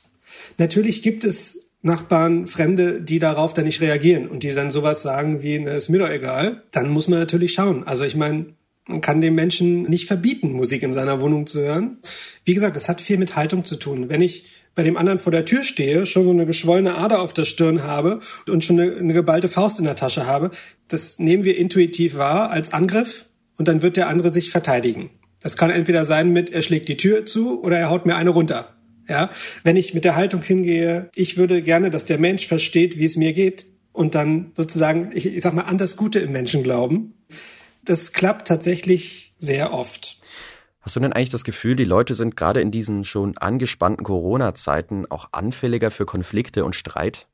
Natürlich 0.59 1.03
gibt 1.03 1.25
es 1.25 1.71
Nachbarn, 1.83 2.47
Fremde, 2.47 3.03
die 3.03 3.19
darauf 3.19 3.53
dann 3.53 3.67
nicht 3.67 3.81
reagieren 3.81 4.29
und 4.29 4.43
die 4.43 4.53
dann 4.53 4.71
sowas 4.71 5.03
sagen 5.03 5.43
wie, 5.43 5.59
na, 5.59 5.73
ist 5.73 5.91
mir 5.91 5.99
doch 5.99 6.09
egal. 6.09 6.63
Dann 6.71 6.89
muss 6.89 7.09
man 7.09 7.19
natürlich 7.19 7.53
schauen. 7.53 7.85
Also 7.87 8.05
ich 8.05 8.17
meine, 8.17 8.47
man 8.87 9.01
kann 9.01 9.21
dem 9.21 9.35
Menschen 9.35 9.83
nicht 9.83 10.07
verbieten, 10.07 10.53
Musik 10.53 10.83
in 10.83 10.93
seiner 10.93 11.21
Wohnung 11.21 11.47
zu 11.47 11.61
hören. 11.61 11.99
Wie 12.45 12.55
gesagt, 12.55 12.77
das 12.77 12.89
hat 12.89 13.01
viel 13.01 13.19
mit 13.19 13.37
Haltung 13.37 13.65
zu 13.65 13.77
tun. 13.77 14.09
Wenn 14.09 14.23
ich 14.23 14.45
bei 14.75 14.83
dem 14.83 14.97
anderen 14.97 15.19
vor 15.19 15.31
der 15.31 15.45
Tür 15.45 15.63
stehe, 15.63 16.07
schon 16.07 16.25
so 16.25 16.31
eine 16.31 16.47
geschwollene 16.47 16.97
Ader 16.97 17.21
auf 17.21 17.33
der 17.33 17.45
Stirn 17.45 17.85
habe 17.85 18.21
und 18.49 18.65
schon 18.65 18.81
eine, 18.81 18.97
eine 18.97 19.13
geballte 19.13 19.49
Faust 19.49 19.79
in 19.79 19.85
der 19.85 19.97
Tasche 19.97 20.27
habe, 20.27 20.51
das 20.89 21.19
nehmen 21.19 21.45
wir 21.45 21.57
intuitiv 21.57 22.17
wahr 22.17 22.51
als 22.51 22.73
Angriff 22.73 23.27
und 23.57 23.69
dann 23.69 23.83
wird 23.83 23.97
der 23.97 24.09
andere 24.09 24.31
sich 24.31 24.51
verteidigen. 24.51 25.11
Das 25.45 25.59
kann 25.59 25.69
entweder 25.69 26.07
sein 26.07 26.31
mit, 26.31 26.49
er 26.49 26.63
schlägt 26.63 26.89
die 26.89 26.97
Tür 26.97 27.27
zu 27.27 27.63
oder 27.63 27.79
er 27.79 27.91
haut 27.91 28.07
mir 28.07 28.17
eine 28.17 28.31
runter. 28.31 28.75
Ja, 29.07 29.29
wenn 29.63 29.77
ich 29.77 29.93
mit 29.93 30.05
der 30.05 30.17
Haltung 30.17 30.41
hingehe, 30.41 31.11
ich 31.15 31.37
würde 31.37 31.61
gerne, 31.61 31.91
dass 31.91 32.07
der 32.07 32.19
Mensch 32.19 32.49
versteht, 32.49 32.99
wie 32.99 33.05
es 33.05 33.19
mir 33.19 33.35
geht 33.35 33.67
und 33.93 34.15
dann 34.15 34.53
sozusagen, 34.57 35.11
ich, 35.13 35.27
ich 35.27 35.43
sag 35.43 35.53
mal, 35.53 35.65
an 35.65 35.77
das 35.77 35.99
Gute 35.99 36.19
im 36.19 36.33
Menschen 36.33 36.63
glauben. 36.63 37.13
Das 37.85 38.15
klappt 38.15 38.49
tatsächlich 38.49 39.35
sehr 39.37 39.75
oft. 39.75 40.17
Hast 40.81 40.97
du 40.97 41.01
denn 41.01 41.13
eigentlich 41.13 41.29
das 41.29 41.45
Gefühl, 41.45 41.77
die 41.77 41.85
Leute 41.85 42.15
sind 42.15 42.39
gerade 42.39 42.63
in 42.63 42.71
diesen 42.71 43.05
schon 43.05 43.37
angespannten 43.37 44.03
Corona-Zeiten 44.03 45.05
auch 45.11 45.29
anfälliger 45.33 45.91
für 45.91 46.07
Konflikte 46.07 46.65
und 46.65 46.75
Streit? 46.75 47.27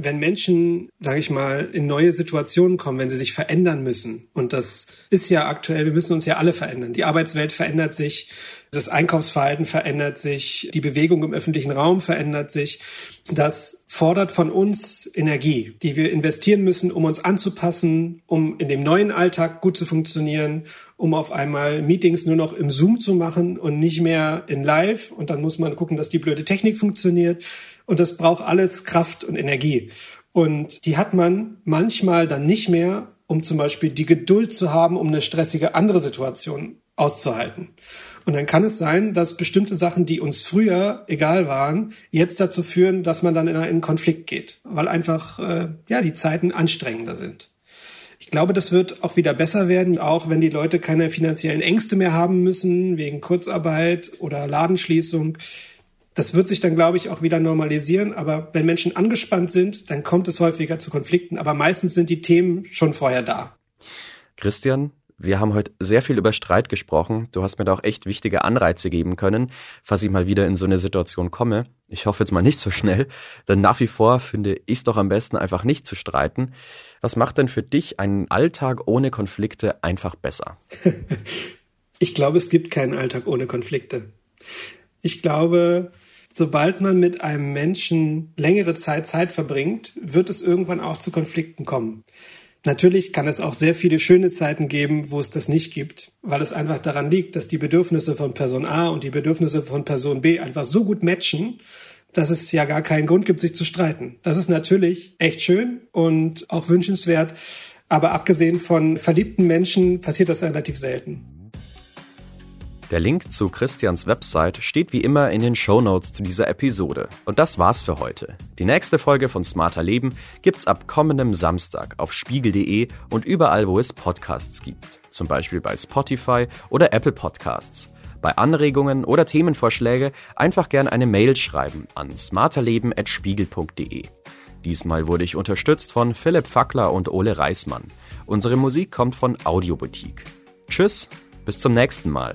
Wenn 0.00 0.20
Menschen, 0.20 0.90
sage 1.00 1.18
ich 1.18 1.28
mal, 1.28 1.68
in 1.72 1.88
neue 1.88 2.12
Situationen 2.12 2.76
kommen, 2.76 3.00
wenn 3.00 3.08
sie 3.08 3.16
sich 3.16 3.32
verändern 3.32 3.82
müssen, 3.82 4.28
und 4.32 4.52
das 4.52 4.86
ist 5.10 5.28
ja 5.28 5.48
aktuell, 5.48 5.86
wir 5.86 5.92
müssen 5.92 6.12
uns 6.12 6.24
ja 6.24 6.36
alle 6.36 6.52
verändern. 6.52 6.92
Die 6.92 7.04
Arbeitswelt 7.04 7.52
verändert 7.52 7.94
sich, 7.94 8.30
das 8.70 8.88
Einkaufsverhalten 8.88 9.64
verändert 9.64 10.16
sich, 10.16 10.70
die 10.72 10.80
Bewegung 10.80 11.24
im 11.24 11.32
öffentlichen 11.32 11.72
Raum 11.72 12.00
verändert 12.00 12.52
sich. 12.52 12.80
Das 13.32 13.84
fordert 13.88 14.30
von 14.30 14.50
uns 14.50 15.10
Energie, 15.14 15.74
die 15.82 15.96
wir 15.96 16.12
investieren 16.12 16.62
müssen, 16.62 16.92
um 16.92 17.04
uns 17.04 17.24
anzupassen, 17.24 18.22
um 18.26 18.56
in 18.58 18.68
dem 18.68 18.84
neuen 18.84 19.10
Alltag 19.10 19.60
gut 19.60 19.76
zu 19.76 19.84
funktionieren, 19.84 20.64
um 20.98 21.14
auf 21.14 21.32
einmal 21.32 21.80
Meetings 21.80 22.26
nur 22.26 22.36
noch 22.36 22.52
im 22.52 22.70
Zoom 22.70 23.00
zu 23.00 23.14
machen 23.14 23.56
und 23.56 23.78
nicht 23.78 24.02
mehr 24.02 24.42
in 24.48 24.64
Live. 24.64 25.12
Und 25.12 25.30
dann 25.30 25.40
muss 25.40 25.58
man 25.58 25.76
gucken, 25.76 25.96
dass 25.96 26.10
die 26.10 26.18
blöde 26.18 26.44
Technik 26.44 26.76
funktioniert. 26.76 27.44
Und 27.86 28.00
das 28.00 28.18
braucht 28.18 28.42
alles 28.42 28.84
Kraft 28.84 29.24
und 29.24 29.36
Energie. 29.36 29.90
Und 30.32 30.84
die 30.84 30.98
hat 30.98 31.14
man 31.14 31.58
manchmal 31.64 32.26
dann 32.26 32.44
nicht 32.46 32.68
mehr, 32.68 33.06
um 33.28 33.42
zum 33.44 33.56
Beispiel 33.56 33.90
die 33.90 34.06
Geduld 34.06 34.52
zu 34.52 34.72
haben, 34.72 34.96
um 34.96 35.06
eine 35.06 35.20
stressige 35.20 35.74
andere 35.76 36.00
Situation 36.00 36.76
auszuhalten. 36.96 37.68
Und 38.26 38.34
dann 38.34 38.46
kann 38.46 38.64
es 38.64 38.76
sein, 38.76 39.14
dass 39.14 39.36
bestimmte 39.36 39.76
Sachen, 39.76 40.04
die 40.04 40.20
uns 40.20 40.42
früher 40.42 41.04
egal 41.06 41.46
waren, 41.46 41.92
jetzt 42.10 42.40
dazu 42.40 42.64
führen, 42.64 43.04
dass 43.04 43.22
man 43.22 43.34
dann 43.34 43.46
in 43.46 43.56
einen 43.56 43.80
Konflikt 43.80 44.26
geht, 44.26 44.60
weil 44.64 44.88
einfach 44.88 45.38
äh, 45.38 45.68
ja 45.88 46.02
die 46.02 46.12
Zeiten 46.12 46.50
anstrengender 46.50 47.14
sind. 47.14 47.50
Ich 48.28 48.30
glaube, 48.30 48.52
das 48.52 48.72
wird 48.72 49.02
auch 49.02 49.16
wieder 49.16 49.32
besser 49.32 49.68
werden, 49.68 49.96
auch 49.96 50.28
wenn 50.28 50.42
die 50.42 50.50
Leute 50.50 50.80
keine 50.80 51.08
finanziellen 51.08 51.62
Ängste 51.62 51.96
mehr 51.96 52.12
haben 52.12 52.42
müssen 52.42 52.98
wegen 52.98 53.22
Kurzarbeit 53.22 54.10
oder 54.18 54.46
Ladenschließung. 54.46 55.38
Das 56.12 56.34
wird 56.34 56.46
sich 56.46 56.60
dann, 56.60 56.74
glaube 56.74 56.98
ich, 56.98 57.08
auch 57.08 57.22
wieder 57.22 57.40
normalisieren. 57.40 58.12
Aber 58.12 58.50
wenn 58.52 58.66
Menschen 58.66 58.94
angespannt 58.94 59.50
sind, 59.50 59.88
dann 59.88 60.02
kommt 60.02 60.28
es 60.28 60.40
häufiger 60.40 60.78
zu 60.78 60.90
Konflikten. 60.90 61.38
Aber 61.38 61.54
meistens 61.54 61.94
sind 61.94 62.10
die 62.10 62.20
Themen 62.20 62.66
schon 62.70 62.92
vorher 62.92 63.22
da. 63.22 63.56
Christian, 64.36 64.90
wir 65.18 65.40
haben 65.40 65.52
heute 65.52 65.72
sehr 65.80 66.00
viel 66.00 66.16
über 66.16 66.32
Streit 66.32 66.68
gesprochen. 66.68 67.28
Du 67.32 67.42
hast 67.42 67.58
mir 67.58 67.64
da 67.64 67.72
auch 67.72 67.82
echt 67.82 68.06
wichtige 68.06 68.44
Anreize 68.44 68.88
geben 68.88 69.16
können, 69.16 69.50
falls 69.82 70.04
ich 70.04 70.10
mal 70.10 70.28
wieder 70.28 70.46
in 70.46 70.54
so 70.54 70.64
eine 70.64 70.78
Situation 70.78 71.32
komme. 71.32 71.64
Ich 71.88 72.06
hoffe 72.06 72.22
jetzt 72.22 72.30
mal 72.30 72.42
nicht 72.42 72.58
so 72.58 72.70
schnell, 72.70 73.08
denn 73.48 73.60
nach 73.60 73.80
wie 73.80 73.88
vor 73.88 74.20
finde 74.20 74.60
ich 74.66 74.78
es 74.78 74.84
doch 74.84 74.96
am 74.96 75.08
besten, 75.08 75.36
einfach 75.36 75.64
nicht 75.64 75.86
zu 75.86 75.96
streiten. 75.96 76.52
Was 77.00 77.16
macht 77.16 77.38
denn 77.38 77.48
für 77.48 77.64
dich 77.64 77.98
einen 77.98 78.30
Alltag 78.30 78.86
ohne 78.86 79.10
Konflikte 79.10 79.82
einfach 79.82 80.14
besser? 80.14 80.56
ich 81.98 82.14
glaube, 82.14 82.38
es 82.38 82.48
gibt 82.48 82.70
keinen 82.70 82.94
Alltag 82.94 83.26
ohne 83.26 83.46
Konflikte. 83.46 84.12
Ich 85.02 85.20
glaube, 85.22 85.90
sobald 86.32 86.80
man 86.80 87.00
mit 87.00 87.22
einem 87.22 87.52
Menschen 87.52 88.32
längere 88.36 88.74
Zeit 88.74 89.08
Zeit 89.08 89.32
verbringt, 89.32 89.92
wird 90.00 90.30
es 90.30 90.42
irgendwann 90.42 90.80
auch 90.80 90.98
zu 90.98 91.10
Konflikten 91.10 91.64
kommen. 91.64 92.04
Natürlich 92.68 93.14
kann 93.14 93.26
es 93.26 93.40
auch 93.40 93.54
sehr 93.54 93.74
viele 93.74 93.98
schöne 93.98 94.28
Zeiten 94.28 94.68
geben, 94.68 95.10
wo 95.10 95.20
es 95.20 95.30
das 95.30 95.48
nicht 95.48 95.72
gibt, 95.72 96.12
weil 96.20 96.42
es 96.42 96.52
einfach 96.52 96.76
daran 96.76 97.10
liegt, 97.10 97.34
dass 97.34 97.48
die 97.48 97.56
Bedürfnisse 97.56 98.14
von 98.14 98.34
Person 98.34 98.66
A 98.66 98.88
und 98.88 99.04
die 99.04 99.08
Bedürfnisse 99.08 99.62
von 99.62 99.86
Person 99.86 100.20
B 100.20 100.38
einfach 100.38 100.64
so 100.64 100.84
gut 100.84 101.02
matchen, 101.02 101.60
dass 102.12 102.28
es 102.28 102.52
ja 102.52 102.66
gar 102.66 102.82
keinen 102.82 103.06
Grund 103.06 103.24
gibt, 103.24 103.40
sich 103.40 103.54
zu 103.54 103.64
streiten. 103.64 104.16
Das 104.22 104.36
ist 104.36 104.50
natürlich 104.50 105.14
echt 105.18 105.40
schön 105.40 105.80
und 105.92 106.44
auch 106.50 106.68
wünschenswert, 106.68 107.32
aber 107.88 108.12
abgesehen 108.12 108.60
von 108.60 108.98
verliebten 108.98 109.46
Menschen 109.46 110.02
passiert 110.02 110.28
das 110.28 110.42
relativ 110.42 110.76
selten. 110.76 111.37
Der 112.90 113.00
Link 113.00 113.30
zu 113.30 113.48
Christians 113.48 114.06
Website 114.06 114.56
steht 114.56 114.94
wie 114.94 115.02
immer 115.02 115.30
in 115.30 115.42
den 115.42 115.54
Show 115.54 115.82
Notes 115.82 116.10
zu 116.14 116.22
dieser 116.22 116.48
Episode. 116.48 117.10
Und 117.26 117.38
das 117.38 117.58
war's 117.58 117.82
für 117.82 117.98
heute. 117.98 118.38
Die 118.58 118.64
nächste 118.64 118.98
Folge 118.98 119.28
von 119.28 119.44
Smarter 119.44 119.82
Leben 119.82 120.14
gibt's 120.40 120.66
ab 120.66 120.86
kommendem 120.86 121.34
Samstag 121.34 121.94
auf 121.98 122.14
spiegel.de 122.14 122.88
und 123.10 123.26
überall, 123.26 123.68
wo 123.68 123.78
es 123.78 123.92
Podcasts 123.92 124.62
gibt. 124.62 125.00
Zum 125.10 125.26
Beispiel 125.26 125.60
bei 125.60 125.76
Spotify 125.76 126.46
oder 126.70 126.94
Apple 126.94 127.12
Podcasts. 127.12 127.92
Bei 128.22 128.38
Anregungen 128.38 129.04
oder 129.04 129.26
Themenvorschläge 129.26 130.12
einfach 130.34 130.70
gern 130.70 130.88
eine 130.88 131.06
Mail 131.06 131.36
schreiben 131.36 131.88
an 131.94 132.10
smarterleben.spiegel.de. 132.10 134.02
Diesmal 134.64 135.06
wurde 135.06 135.24
ich 135.24 135.36
unterstützt 135.36 135.92
von 135.92 136.14
Philipp 136.14 136.46
Fackler 136.46 136.90
und 136.94 137.10
Ole 137.10 137.36
Reismann. 137.36 137.84
Unsere 138.24 138.56
Musik 138.56 138.90
kommt 138.90 139.14
von 139.14 139.36
Audioboutique. 139.44 140.24
Tschüss, 140.70 141.06
bis 141.44 141.58
zum 141.58 141.74
nächsten 141.74 142.08
Mal. 142.08 142.34